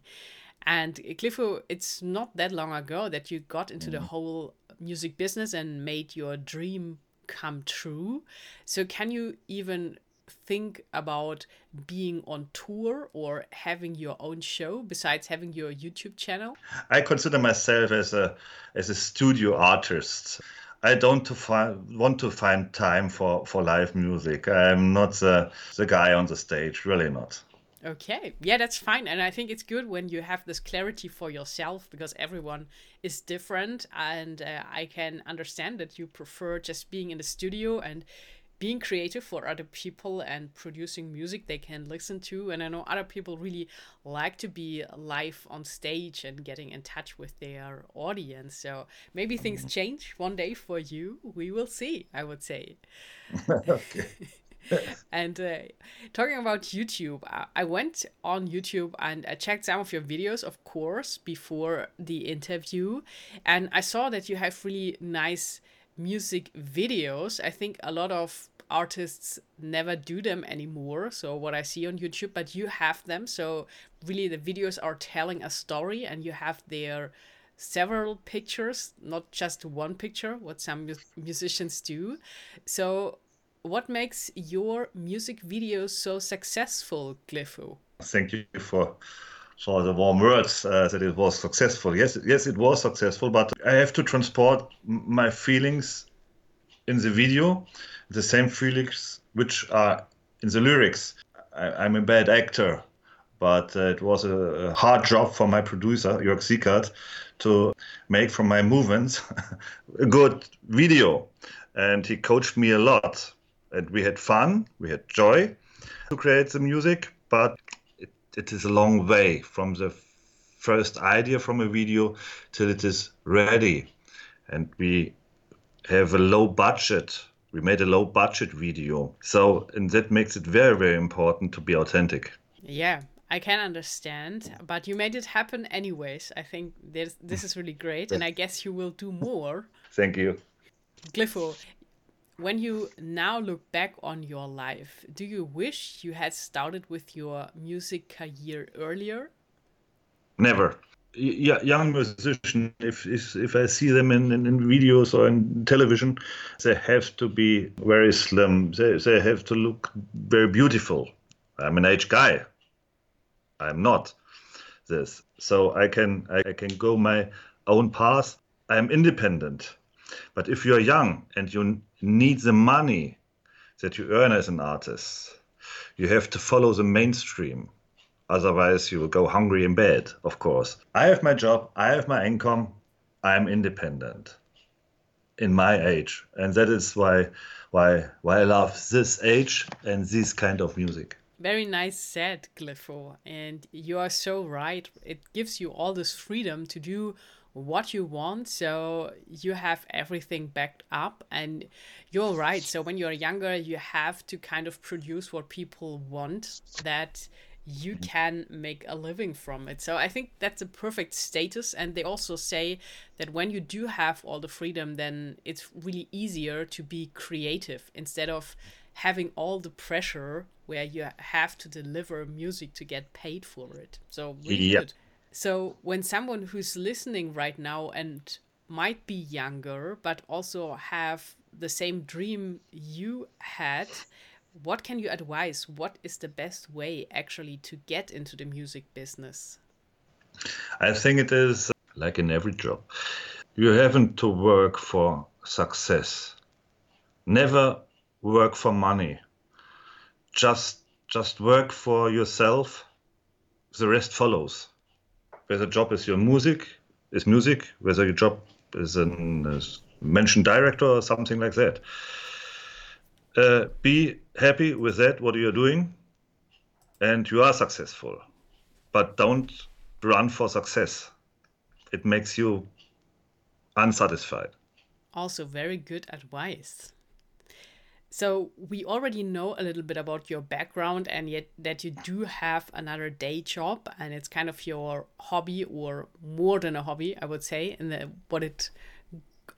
and 0.66 0.96
Glypho, 0.96 1.62
it's 1.70 2.02
not 2.02 2.36
that 2.36 2.52
long 2.52 2.74
ago 2.74 3.10
that 3.10 3.32
you 3.32 3.40
got 3.40 3.72
into 3.72 3.90
the 3.90 4.00
mm. 4.00 4.08
whole 4.08 4.54
music 4.80 5.18
business 5.18 5.54
and 5.54 5.84
made 5.86 6.16
your 6.16 6.38
dream 6.38 7.00
come 7.28 7.64
true. 7.66 8.24
So, 8.66 8.86
can 8.86 9.12
you 9.12 9.38
even 9.48 10.00
think 10.28 10.82
about 10.94 11.46
being 11.88 12.24
on 12.28 12.50
tour 12.54 13.10
or 13.14 13.46
having 13.52 13.96
your 13.96 14.16
own 14.20 14.42
show 14.42 14.82
besides 14.82 15.28
having 15.28 15.54
your 15.54 15.74
YouTube 15.74 16.18
channel? 16.18 16.58
I 16.90 17.02
consider 17.02 17.40
myself 17.40 17.92
as 17.92 18.14
a 18.14 18.36
as 18.76 18.90
a 18.90 18.96
studio 18.96 19.56
artist. 19.56 20.42
I 20.82 20.96
don't 20.96 21.26
to 21.26 21.36
find, 21.36 21.98
want 21.98 22.20
to 22.22 22.32
find 22.32 22.72
time 22.72 23.10
for, 23.10 23.46
for 23.46 23.62
live 23.62 23.96
music. 23.96 24.48
I'm 24.48 24.94
not 24.94 25.12
the, 25.16 25.52
the 25.76 25.86
guy 25.86 26.14
on 26.14 26.26
the 26.26 26.38
stage, 26.38 26.86
really 26.86 27.10
not. 27.10 27.42
Okay, 27.86 28.34
yeah, 28.42 28.58
that's 28.58 28.78
fine. 28.78 29.08
And 29.08 29.22
I 29.22 29.32
think 29.32 29.50
it's 29.50 29.64
good 29.64 29.88
when 29.88 30.10
you 30.10 30.22
have 30.22 30.44
this 30.46 30.60
clarity 30.60 31.08
for 31.08 31.32
yourself 31.32 31.88
because 31.90 32.14
everyone 32.18 32.68
is 33.04 33.22
different. 33.22 33.86
And 33.96 34.42
uh, 34.42 34.64
I 34.70 34.86
can 34.86 35.24
understand 35.26 35.80
that 35.80 35.98
you 35.98 36.06
prefer 36.06 36.60
just 36.60 36.92
being 36.92 37.12
in 37.12 37.18
the 37.18 37.24
studio 37.24 37.80
and 37.80 38.04
being 38.60 38.82
creative 38.82 39.24
for 39.24 39.48
other 39.48 39.64
people 39.64 40.20
and 40.20 40.54
producing 40.54 41.14
music 41.14 41.48
they 41.48 41.58
can 41.58 41.88
listen 41.88 42.20
to. 42.20 42.52
And 42.52 42.62
I 42.62 42.68
know 42.68 42.84
other 42.86 43.06
people 43.06 43.38
really 43.38 43.70
like 44.04 44.38
to 44.40 44.50
be 44.50 44.84
live 44.98 45.48
on 45.50 45.64
stage 45.64 46.26
and 46.26 46.44
getting 46.44 46.70
in 46.70 46.82
touch 46.82 47.18
with 47.18 47.40
their 47.40 47.86
audience. 47.94 48.58
So 48.58 48.88
maybe 49.14 49.38
things 49.38 49.64
mm. 49.64 49.70
change 49.70 50.14
one 50.18 50.36
day 50.36 50.54
for 50.54 50.78
you. 50.78 51.20
We 51.24 51.52
will 51.52 51.68
see, 51.68 52.08
I 52.14 52.26
would 52.26 52.44
say. 52.44 52.78
okay. 53.50 54.08
and 55.12 55.40
uh, 55.40 55.58
talking 56.14 56.38
about 56.38 56.64
YouTube, 56.64 57.24
I 57.56 57.64
went 57.64 58.06
on 58.24 58.48
YouTube 58.48 58.94
and 59.00 59.26
I 59.28 59.36
checked 59.36 59.66
some 59.66 59.80
of 59.80 59.92
your 59.92 60.02
videos, 60.02 60.44
of 60.44 60.64
course, 60.64 61.18
before 61.18 61.88
the 61.98 62.28
interview. 62.28 63.02
And 63.46 63.70
I 63.72 63.82
saw 63.82 64.10
that 64.10 64.30
you 64.30 64.36
have 64.36 64.64
really 64.64 64.98
nice 65.00 65.62
music 65.98 66.52
videos. 66.54 67.44
I 67.44 67.50
think 67.50 67.78
a 67.84 67.92
lot 67.92 68.12
of 68.12 68.50
artists 68.70 69.40
never 69.60 69.96
do 69.96 70.22
them 70.22 70.44
anymore. 70.46 71.12
So, 71.12 71.36
what 71.36 71.56
I 71.56 71.62
see 71.64 71.88
on 71.88 71.98
YouTube, 71.98 72.32
but 72.34 72.56
you 72.56 72.68
have 72.68 73.04
them. 73.06 73.28
So, 73.28 73.68
really, 74.06 74.28
the 74.28 74.38
videos 74.38 74.78
are 74.82 74.96
telling 74.96 75.44
a 75.44 75.50
story 75.50 76.06
and 76.06 76.24
you 76.24 76.32
have 76.32 76.64
their 76.68 77.12
several 77.58 78.16
pictures, 78.16 78.94
not 79.02 79.32
just 79.32 79.66
one 79.66 79.96
picture, 79.96 80.38
what 80.38 80.62
some 80.62 80.88
musicians 81.18 81.82
do. 81.82 82.18
So, 82.66 83.20
what 83.64 83.90
makes 83.90 84.32
your 84.36 84.90
music 84.94 85.42
videos 85.42 85.90
so 85.90 86.20
successful, 86.20 87.18
Glypho? 87.28 87.78
Thank 88.02 88.32
you 88.34 88.46
for 88.60 88.96
for 89.60 89.84
the 89.84 89.92
warm 89.92 90.20
words 90.20 90.64
uh, 90.64 90.88
that 90.90 91.02
it 91.02 91.18
was 91.18 91.38
successful. 91.38 91.96
Yes, 91.96 92.18
yes, 92.26 92.48
it 92.48 92.58
was 92.58 92.82
successful, 92.82 93.30
but 93.30 93.52
I 93.66 93.74
have 93.74 93.92
to 93.94 94.04
transport 94.04 94.74
my 94.86 95.30
feelings 95.30 96.06
in 96.88 96.98
the 96.98 97.10
video, 97.10 97.68
the 98.10 98.24
same 98.24 98.48
feelings 98.48 99.20
which 99.34 99.70
are 99.70 100.08
in 100.42 100.50
the 100.50 100.62
lyrics. 100.62 101.16
I, 101.54 101.86
am 101.86 101.98
a 101.98 102.02
bad 102.02 102.30
actor, 102.30 102.82
but 103.40 103.76
uh, 103.76 103.88
it 103.88 104.02
was 104.02 104.24
a, 104.24 104.34
a, 104.34 104.74
hard 104.74 105.04
job 105.04 105.34
for 105.34 105.46
my 105.46 105.60
producer, 105.60 106.14
Jörg 106.20 106.40
Siekert, 106.40 106.92
to 107.40 107.74
make 108.08 108.32
from 108.32 108.48
my 108.48 108.62
movements 108.62 109.22
a 110.00 110.06
good 110.06 110.46
video. 110.70 111.28
And 111.76 112.06
he 112.06 112.16
coached 112.16 112.56
me 112.56 112.72
a 112.72 112.80
lot 112.80 113.34
and 113.72 113.90
we 113.90 114.04
had 114.04 114.20
fun, 114.20 114.68
we 114.80 114.90
had 114.90 115.08
joy 115.08 115.56
to 116.10 116.16
create 116.16 116.50
the 116.50 116.60
music, 116.60 117.14
but 117.30 117.60
it, 117.98 118.10
it 118.36 118.52
is 118.52 118.66
a 118.66 118.70
long 118.70 119.08
way 119.08 119.42
from 119.42 119.74
the 119.74 119.94
first 120.58 120.98
idea 120.98 121.40
from 121.40 121.62
a 121.62 121.68
video 121.68 122.16
till 122.52 122.70
it 122.70 122.84
is 122.84 123.12
ready. 123.24 123.88
And 124.50 124.70
we 124.78 125.14
have 125.88 126.14
a 126.14 126.18
low 126.18 126.48
budget. 126.48 127.20
We 127.52 127.62
made 127.62 127.82
a 127.82 127.86
low 127.86 128.06
budget 128.06 128.52
video. 128.52 129.16
So, 129.22 129.68
and 129.74 129.90
that 129.92 130.12
makes 130.12 130.36
it 130.36 130.44
very, 130.44 130.76
very 130.76 130.98
important 130.98 131.54
to 131.54 131.62
be 131.62 131.76
authentic. 131.76 132.32
Yeah, 132.62 133.02
I 133.32 133.40
can 133.40 133.60
understand, 133.60 134.52
but 134.66 134.88
you 134.88 134.96
made 134.96 135.16
it 135.16 135.26
happen 135.26 135.66
anyways. 135.68 136.32
I 136.36 136.44
think 136.44 136.74
this 136.84 137.16
this 137.22 137.44
is 137.44 137.56
really 137.56 137.74
great, 137.74 138.12
and 138.12 138.24
I 138.30 138.32
guess 138.32 138.66
you 138.66 138.74
will 138.74 138.92
do 138.92 139.12
more. 139.12 139.68
Thank 139.92 140.18
you. 140.18 140.38
Glypho, 141.14 141.56
when 142.40 142.58
you 142.58 142.90
now 142.98 143.40
look 143.40 143.72
back 143.72 143.96
on 144.02 144.24
your 144.24 144.48
life, 144.48 145.06
do 145.14 145.26
you 145.26 145.44
wish 145.44 146.00
you 146.04 146.14
had 146.14 146.34
started 146.34 146.90
with 146.90 147.16
your 147.16 147.48
music 147.54 148.10
career 148.10 148.70
earlier? 148.76 149.30
Never. 150.38 150.80
Young 151.14 151.92
musician, 151.92 152.74
if, 152.80 153.06
if 153.08 153.36
if 153.36 153.56
I 153.56 153.66
see 153.66 153.90
them 153.90 154.12
in, 154.12 154.32
in, 154.32 154.46
in, 154.46 154.60
videos 154.60 155.18
or 155.18 155.28
in 155.28 155.66
television, 155.66 156.18
they 156.64 156.76
have 156.76 157.16
to 157.18 157.28
be 157.28 157.72
very 157.84 158.14
slim. 158.14 158.72
They, 158.72 158.98
they 158.98 159.20
have 159.20 159.44
to 159.46 159.56
look 159.56 159.92
very 160.14 160.48
beautiful. 160.48 161.10
I'm 161.58 161.78
an 161.78 161.86
age 161.86 162.10
guy. 162.10 162.46
I'm 163.60 163.82
not 163.82 164.14
this. 164.88 165.24
So 165.40 165.76
I 165.76 165.88
can 165.88 166.28
I 166.30 166.54
can 166.54 166.78
go 166.78 166.96
my 166.96 167.30
own 167.66 167.90
path. 167.90 168.38
I'm 168.70 168.92
independent. 168.92 169.76
But 170.36 170.48
if 170.48 170.64
you're 170.64 170.80
young 170.80 171.26
and 171.36 171.52
you 171.54 171.82
need 172.02 172.42
the 172.42 172.54
money 172.54 173.18
that 173.82 173.98
you 173.98 174.12
earn 174.12 174.32
as 174.32 174.48
an 174.48 174.60
artist. 174.60 175.36
You 175.96 176.08
have 176.10 176.30
to 176.32 176.40
follow 176.40 176.74
the 176.74 176.84
mainstream. 176.84 177.70
Otherwise, 178.30 178.92
you 178.92 179.00
will 179.00 179.08
go 179.08 179.28
hungry 179.28 179.66
in 179.66 179.76
bed, 179.76 180.12
of 180.24 180.40
course. 180.40 180.78
I 180.94 181.08
have 181.08 181.24
my 181.24 181.34
job, 181.34 181.72
I 181.76 181.88
have 181.88 182.08
my 182.08 182.26
income, 182.26 182.74
I'm 183.24 183.48
independent 183.48 184.36
in 185.38 185.54
my 185.54 185.86
age. 185.86 186.26
And 186.36 186.54
that 186.54 186.70
is 186.70 186.96
why 186.96 187.30
why 187.72 188.06
why 188.22 188.42
I 188.42 188.44
love 188.44 188.90
this 188.92 189.24
age 189.24 189.68
and 189.84 190.06
this 190.06 190.34
kind 190.34 190.62
of 190.62 190.78
music. 190.78 191.18
Very 191.40 191.66
nice 191.66 191.98
said, 191.98 192.50
Glypho. 192.56 193.16
And 193.26 193.66
you 193.72 193.98
are 193.98 194.10
so 194.10 194.44
right. 194.44 194.90
It 195.04 195.22
gives 195.34 195.62
you 195.62 195.72
all 195.72 195.94
this 195.94 196.14
freedom 196.14 196.66
to 196.68 196.80
do 196.80 197.16
what 197.54 197.94
you 197.94 198.06
want 198.06 198.48
so 198.48 199.12
you 199.28 199.54
have 199.54 199.86
everything 199.90 200.48
backed 200.48 200.84
up 200.92 201.24
and 201.32 201.66
you're 202.12 202.34
right 202.34 202.62
so 202.62 202.82
when 202.82 202.98
you're 202.98 203.12
younger 203.12 203.56
you 203.56 203.78
have 203.78 204.26
to 204.28 204.38
kind 204.38 204.68
of 204.68 204.82
produce 204.82 205.34
what 205.34 205.50
people 205.50 205.98
want 206.10 206.62
that 206.84 207.28
you 207.66 207.94
mm-hmm. 207.94 208.02
can 208.02 208.46
make 208.50 208.86
a 208.88 208.96
living 208.96 209.34
from 209.34 209.68
it 209.68 209.82
so 209.82 209.98
i 209.98 210.08
think 210.08 210.32
that's 210.40 210.62
a 210.62 210.66
perfect 210.66 211.14
status 211.14 211.74
and 211.74 211.96
they 211.96 212.04
also 212.04 212.36
say 212.36 212.80
that 213.18 213.32
when 213.34 213.50
you 213.52 213.60
do 213.60 213.88
have 213.88 214.22
all 214.24 214.40
the 214.40 214.48
freedom 214.48 214.96
then 214.96 215.38
it's 215.44 215.70
really 215.84 216.08
easier 216.12 216.66
to 216.66 216.84
be 216.84 217.12
creative 217.14 217.90
instead 217.96 218.30
of 218.30 218.56
having 218.94 219.32
all 219.36 219.60
the 219.60 219.70
pressure 219.70 220.46
where 220.66 220.84
you 220.84 221.08
have 221.18 221.58
to 221.58 221.68
deliver 221.68 222.26
music 222.26 222.74
to 222.74 222.86
get 222.86 223.12
paid 223.14 223.46
for 223.46 223.74
it 223.76 223.98
so 224.10 224.38
really 224.46 224.66
yep. 224.66 224.82
good 224.82 224.94
so, 225.32 225.76
when 225.84 226.02
someone 226.02 226.44
who's 226.44 226.76
listening 226.76 227.34
right 227.34 227.58
now 227.58 227.90
and 227.90 228.40
might 228.68 229.06
be 229.06 229.14
younger, 229.14 229.98
but 230.02 230.24
also 230.28 230.74
have 230.74 231.36
the 231.58 231.70
same 231.70 232.02
dream 232.02 232.62
you 232.72 233.28
had, 233.38 233.88
what 234.64 234.84
can 234.84 234.98
you 234.98 235.10
advise? 235.10 235.70
What 235.70 235.98
is 236.02 236.18
the 236.18 236.28
best 236.28 236.72
way 236.72 237.06
actually 237.12 237.58
to 237.58 237.76
get 237.76 238.10
into 238.10 238.36
the 238.36 238.46
music 238.46 238.92
business? 238.96 239.60
I 240.80 240.94
think 240.94 241.20
it 241.20 241.32
is 241.32 241.70
uh, 241.70 241.74
like 241.96 242.18
in 242.18 242.32
every 242.32 242.54
job. 242.54 242.82
You 243.56 243.70
haven't 243.70 244.18
to 244.18 244.30
work 244.30 244.80
for 244.80 245.28
success. 245.44 246.36
Never 247.28 247.82
work 248.24 248.56
for 248.56 248.74
money. 248.74 249.20
Just 250.34 250.80
just 251.08 251.40
work 251.40 251.72
for 251.72 252.10
yourself. 252.10 252.86
The 253.78 253.88
rest 253.88 254.12
follows 254.14 254.70
whether 255.50 255.66
job 255.66 255.92
is 255.92 256.08
your 256.08 256.18
music, 256.18 256.68
is 257.12 257.26
music, 257.26 257.68
whether 257.80 258.06
your 258.06 258.14
job 258.14 258.40
is 258.76 258.96
a 258.96 259.06
mention 260.00 260.44
director 260.44 260.86
or 260.86 261.02
something 261.02 261.40
like 261.40 261.56
that. 261.56 261.80
Uh, 263.36 263.66
be 263.82 264.20
happy 264.38 264.76
with 264.76 264.98
that, 264.98 265.20
what 265.20 265.34
you're 265.34 265.52
doing, 265.52 265.92
and 267.02 267.30
you 267.32 267.42
are 267.42 267.54
successful. 267.54 268.20
But 268.92 269.18
don't 269.18 269.52
run 270.04 270.30
for 270.30 270.50
success. 270.50 271.10
It 271.92 272.06
makes 272.06 272.38
you 272.38 272.68
unsatisfied. 273.76 274.50
Also, 275.16 275.46
very 275.46 275.78
good 275.78 276.06
advice. 276.10 276.92
So 278.12 278.50
we 278.58 278.84
already 278.84 279.22
know 279.22 279.56
a 279.58 279.64
little 279.64 279.84
bit 279.84 279.98
about 279.98 280.30
your 280.30 280.42
background 280.42 281.08
and 281.08 281.30
yet 281.30 281.48
that 281.60 281.84
you 281.84 281.92
do 281.92 282.24
have 282.24 282.72
another 282.74 283.10
day 283.10 283.42
job 283.42 283.88
and 284.00 284.14
it's 284.14 284.28
kind 284.28 284.50
of 284.50 284.66
your 284.66 285.06
hobby 285.20 285.64
or 285.64 286.08
more 286.26 286.60
than 286.60 286.76
a 286.76 286.82
hobby, 286.82 287.16
I 287.22 287.26
would 287.26 287.44
say, 287.44 287.76
and 287.80 288.16
what 288.30 288.44
it 288.44 288.72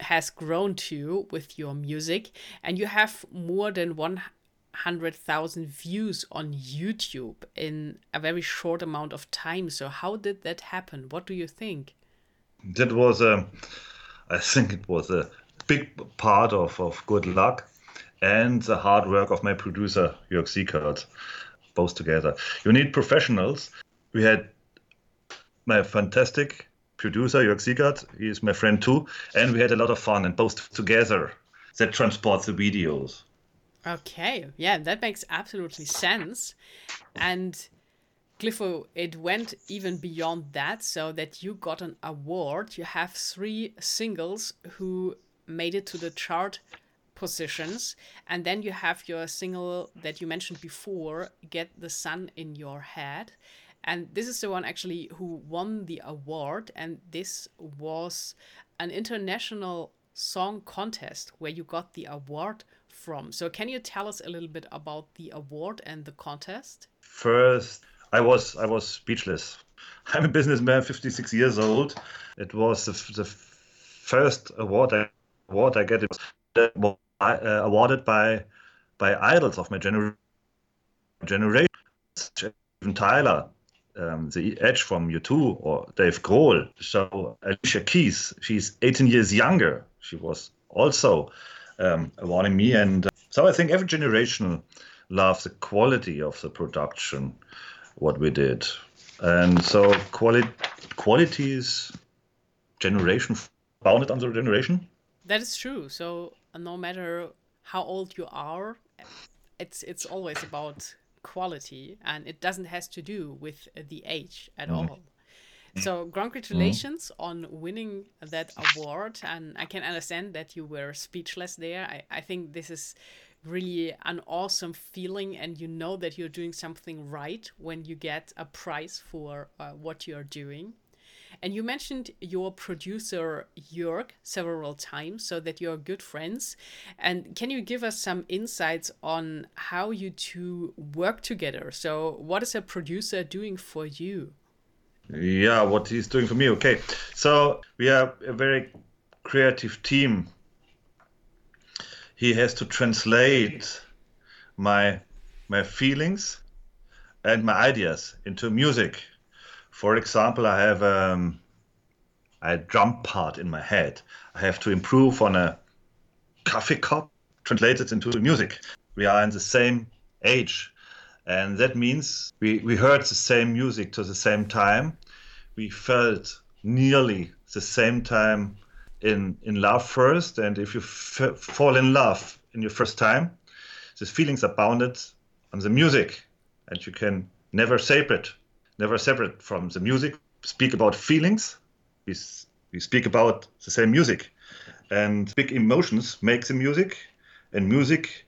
has 0.02 0.30
grown 0.30 0.76
to 0.76 1.28
with 1.32 1.58
your 1.58 1.74
music 1.74 2.32
and 2.64 2.78
you 2.78 2.88
have 2.88 3.26
more 3.32 3.72
than 3.72 3.96
100,000 3.96 5.68
views 5.68 6.26
on 6.32 6.54
YouTube 6.54 7.36
in 7.56 8.00
a 8.14 8.20
very 8.20 8.42
short 8.42 8.82
amount 8.82 9.14
of 9.14 9.32
time. 9.32 9.70
So 9.70 9.88
how 9.88 10.18
did 10.18 10.42
that 10.42 10.62
happen? 10.62 11.08
What 11.10 11.26
do 11.26 11.34
you 11.34 11.48
think? 11.48 11.96
That 12.76 12.92
was 12.92 13.22
a 13.22 13.48
I 14.30 14.40
think 14.40 14.74
it 14.74 14.88
was 14.90 15.10
a 15.10 15.30
big 15.68 15.90
part 16.18 16.54
of, 16.54 16.80
of 16.80 17.02
good 17.06 17.26
luck 17.26 17.71
and 18.22 18.62
the 18.62 18.78
hard 18.78 19.10
work 19.10 19.32
of 19.32 19.44
my 19.44 19.54
producer, 19.54 20.16
Jörg 20.30 20.46
Siekert, 20.46 21.06
both 21.74 21.96
together. 21.96 22.36
You 22.64 22.72
need 22.72 22.94
professionals. 22.94 23.72
We 24.14 24.24
had 24.24 24.50
my 25.66 25.84
fantastic 25.84 26.68
producer, 26.98 27.40
Jörg 27.40 27.58
Siekert, 27.58 28.06
he 28.20 28.28
is 28.28 28.44
my 28.44 28.54
friend 28.54 28.82
too, 28.82 29.08
and 29.36 29.54
we 29.54 29.60
had 29.60 29.72
a 29.72 29.76
lot 29.76 29.90
of 29.90 30.00
fun, 30.00 30.26
and 30.26 30.36
both 30.36 30.70
together 30.72 31.32
that 31.78 31.94
transports 31.94 32.46
the 32.46 32.54
videos. 32.54 33.24
Okay, 33.88 34.46
yeah, 34.58 34.78
that 34.78 35.02
makes 35.02 35.26
absolutely 35.30 35.86
sense. 35.86 36.54
And 37.16 37.68
Glypho, 38.40 38.86
it 38.94 39.16
went 39.16 39.56
even 39.68 39.98
beyond 39.98 40.46
that, 40.52 40.84
so 40.84 41.12
that 41.14 41.42
you 41.42 41.56
got 41.56 41.82
an 41.82 41.96
award. 42.04 42.78
You 42.78 42.84
have 42.84 43.14
three 43.14 43.74
singles 43.80 44.54
who 44.74 45.16
made 45.48 45.74
it 45.74 45.88
to 45.88 45.98
the 45.98 46.12
chart 46.12 46.60
positions, 47.22 47.96
and 48.32 48.44
then 48.44 48.64
you 48.64 48.72
have 48.72 49.08
your 49.08 49.28
single 49.28 49.92
that 50.04 50.20
you 50.20 50.26
mentioned 50.26 50.60
before, 50.60 51.30
Get 51.56 51.70
the 51.80 51.90
Sun 52.04 52.32
in 52.36 52.56
Your 52.56 52.82
Head. 52.82 53.34
And 53.84 54.10
this 54.12 54.28
is 54.28 54.42
the 54.42 54.50
one 54.50 54.66
actually 54.66 55.10
who 55.18 55.28
won 55.56 55.86
the 55.86 56.02
award, 56.04 56.72
and 56.76 57.00
this 57.12 57.48
was 57.58 58.36
an 58.80 58.90
international 58.90 59.92
song 60.14 60.62
contest 60.66 61.32
where 61.38 61.52
you 61.52 61.64
got 61.64 61.94
the 61.94 62.08
award 62.10 62.64
from. 62.90 63.32
So 63.32 63.50
can 63.50 63.70
you 63.70 63.80
tell 63.80 64.08
us 64.08 64.22
a 64.26 64.30
little 64.30 64.50
bit 64.58 64.66
about 64.72 65.14
the 65.14 65.32
award 65.42 65.82
and 65.86 66.04
the 66.04 66.14
contest? 66.28 66.88
First, 67.00 67.84
I 68.12 68.22
was 68.22 68.56
I 68.56 68.66
was 68.66 68.88
speechless. 68.88 69.58
I'm 70.14 70.26
a 70.26 70.34
businessman, 70.40 70.82
56 70.82 71.34
years 71.34 71.60
old. 71.60 71.96
It 72.38 72.54
was 72.54 72.86
the, 72.86 72.94
the 73.14 73.26
first 73.26 74.52
award 74.58 74.94
I, 74.94 75.10
award 75.50 75.78
I 75.78 75.84
get. 75.84 76.04
It 76.04 76.10
was 76.10 76.20
uh, 77.22 77.62
awarded 77.64 78.06
by 78.06 78.44
by 78.98 79.16
idols 79.16 79.58
of 79.58 79.72
my 79.72 79.78
gener- 79.78 80.16
generation. 81.26 81.68
Steven 82.16 82.94
Tyler, 82.94 83.46
um, 83.96 84.30
the 84.30 84.60
Edge 84.62 84.82
from 84.82 85.10
U2, 85.10 85.58
or 85.60 85.88
Dave 85.96 86.22
Grohl. 86.22 86.70
So 86.80 87.38
Alicia 87.42 87.82
Keys, 87.82 88.34
she's 88.42 88.78
18 88.82 89.08
years 89.08 89.34
younger. 89.34 89.86
She 90.00 90.16
was 90.16 90.52
also 90.70 91.32
um, 91.80 92.12
awarding 92.18 92.56
me. 92.56 92.74
And 92.74 93.06
uh, 93.06 93.10
so 93.30 93.48
I 93.48 93.52
think 93.52 93.72
every 93.72 93.88
generation 93.88 94.62
loves 95.10 95.44
the 95.44 95.50
quality 95.50 96.22
of 96.22 96.40
the 96.42 96.50
production, 96.50 97.34
what 97.96 98.18
we 98.18 98.30
did. 98.30 98.68
And 99.20 99.64
so 99.64 99.94
quality, 100.12 101.54
is 101.54 101.92
generation 102.80 103.38
bounded 103.84 104.10
on 104.10 104.20
the 104.20 104.32
generation. 104.32 104.88
That 105.26 105.42
is 105.42 105.56
true. 105.56 105.90
So 105.90 106.34
no 106.58 106.78
matter 106.78 107.30
how 107.64 107.84
old 107.84 108.18
you 108.18 108.28
are, 108.32 108.78
it's 109.60 109.84
it's 109.84 110.06
always 110.06 110.42
about 110.44 110.96
quality, 111.24 111.98
and 112.04 112.28
it 112.28 112.42
doesn't 112.42 112.66
has 112.66 112.88
to 112.90 113.02
do 113.02 113.38
with 113.40 113.68
the 113.76 114.04
age 114.06 114.50
at 114.58 114.70
mm. 114.70 114.76
all. 114.78 115.00
So 115.78 116.10
congratulations 116.12 117.12
mm. 117.12 117.24
on 117.24 117.48
winning 117.50 118.06
that 118.20 118.54
award, 118.58 119.20
and 119.24 119.56
I 119.58 119.66
can 119.66 119.84
understand 119.84 120.34
that 120.34 120.56
you 120.56 120.66
were 120.66 120.94
speechless 120.94 121.56
there. 121.56 121.86
I, 121.86 122.18
I 122.18 122.22
think 122.22 122.54
this 122.54 122.70
is 122.70 122.96
really 123.46 123.94
an 124.04 124.22
awesome 124.28 124.74
feeling, 124.74 125.38
and 125.38 125.60
you 125.60 125.68
know 125.68 125.96
that 125.98 126.18
you're 126.18 126.30
doing 126.30 126.54
something 126.54 127.10
right 127.10 127.50
when 127.58 127.86
you 127.86 127.96
get 127.96 128.34
a 128.36 128.46
prize 128.46 129.02
for 129.10 129.50
uh, 129.60 129.72
what 129.72 130.08
you're 130.08 130.24
doing. 130.24 130.74
And 131.44 131.56
you 131.56 131.64
mentioned 131.64 132.12
your 132.22 132.52
producer 132.52 133.48
Jörg 133.58 134.12
several 134.22 134.76
times, 134.76 135.26
so 135.26 135.40
that 135.40 135.60
you're 135.60 135.78
good 135.78 136.04
friends. 136.04 136.56
And 137.00 137.36
can 137.36 137.50
you 137.50 137.62
give 137.62 137.84
us 137.84 138.00
some 138.00 138.26
insights 138.30 138.92
on 139.02 139.48
how 139.56 139.90
you 139.90 140.12
two 140.12 140.74
work 140.96 141.22
together? 141.22 141.72
So, 141.72 142.16
what 142.20 142.44
is 142.44 142.54
a 142.54 142.62
producer 142.62 143.24
doing 143.24 143.58
for 143.58 143.88
you? 143.88 144.34
Yeah, 145.10 145.64
what 145.64 145.88
he's 145.88 146.08
doing 146.08 146.28
for 146.28 146.36
me. 146.36 146.50
Okay, 146.50 146.80
so 147.16 147.62
we 147.78 147.90
are 147.90 148.14
a 148.26 148.34
very 148.34 148.72
creative 149.24 149.82
team. 149.82 150.28
He 152.16 152.34
has 152.34 152.54
to 152.56 152.66
translate 152.66 153.82
my 154.58 155.02
my 155.50 155.64
feelings 155.64 156.40
and 157.24 157.44
my 157.44 157.54
ideas 157.54 158.16
into 158.26 158.50
music. 158.50 159.04
For 159.82 159.96
example, 159.96 160.46
I 160.46 160.62
have 160.62 160.84
um, 160.84 161.40
a 162.44 162.56
drum 162.56 163.02
part 163.02 163.40
in 163.40 163.50
my 163.50 163.62
head. 163.62 164.00
I 164.36 164.40
have 164.42 164.60
to 164.60 164.70
improve 164.70 165.24
on 165.24 165.36
a 165.36 165.58
coffee 166.44 166.76
cup, 166.76 167.10
translated 167.46 167.92
into 167.92 168.20
music. 168.20 168.60
We 168.94 169.08
are 169.08 169.24
in 169.24 169.32
the 169.32 169.40
same 169.40 169.88
age. 170.24 170.72
And 171.26 171.58
that 171.58 171.76
means 171.76 172.32
we, 172.40 172.60
we 172.60 172.76
heard 172.76 173.02
the 173.02 173.16
same 173.16 173.54
music 173.54 173.92
to 173.94 174.04
the 174.04 174.14
same 174.14 174.46
time. 174.46 175.00
We 175.56 175.72
felt 175.72 176.40
nearly 176.62 177.32
the 177.52 177.62
same 177.62 178.04
time 178.04 178.58
in 179.02 179.36
in 179.42 179.56
love 179.56 179.84
first. 179.84 180.38
And 180.38 180.60
if 180.60 180.76
you 180.76 180.82
f- 180.82 181.40
fall 181.40 181.76
in 181.76 181.92
love 181.92 182.38
in 182.54 182.62
your 182.62 182.70
first 182.70 183.00
time 183.00 183.32
these 183.98 184.12
feelings 184.12 184.44
are 184.44 184.54
bounded 184.54 185.00
on 185.54 185.60
the 185.60 185.72
music. 185.72 186.24
And 186.68 186.86
you 186.86 186.92
can 186.92 187.28
never 187.52 187.80
separate 187.80 188.32
never 188.78 188.98
separate 188.98 189.42
from 189.42 189.70
the 189.70 189.80
music 189.80 190.18
speak 190.44 190.74
about 190.74 190.96
feelings 190.96 191.58
we, 192.06 192.16
we 192.72 192.80
speak 192.80 193.06
about 193.06 193.48
the 193.64 193.72
same 193.72 193.92
music 193.92 194.32
and 194.90 195.34
big 195.36 195.52
emotions 195.52 196.18
make 196.22 196.46
the 196.46 196.54
music 196.54 196.98
and 197.54 197.68
music 197.68 198.26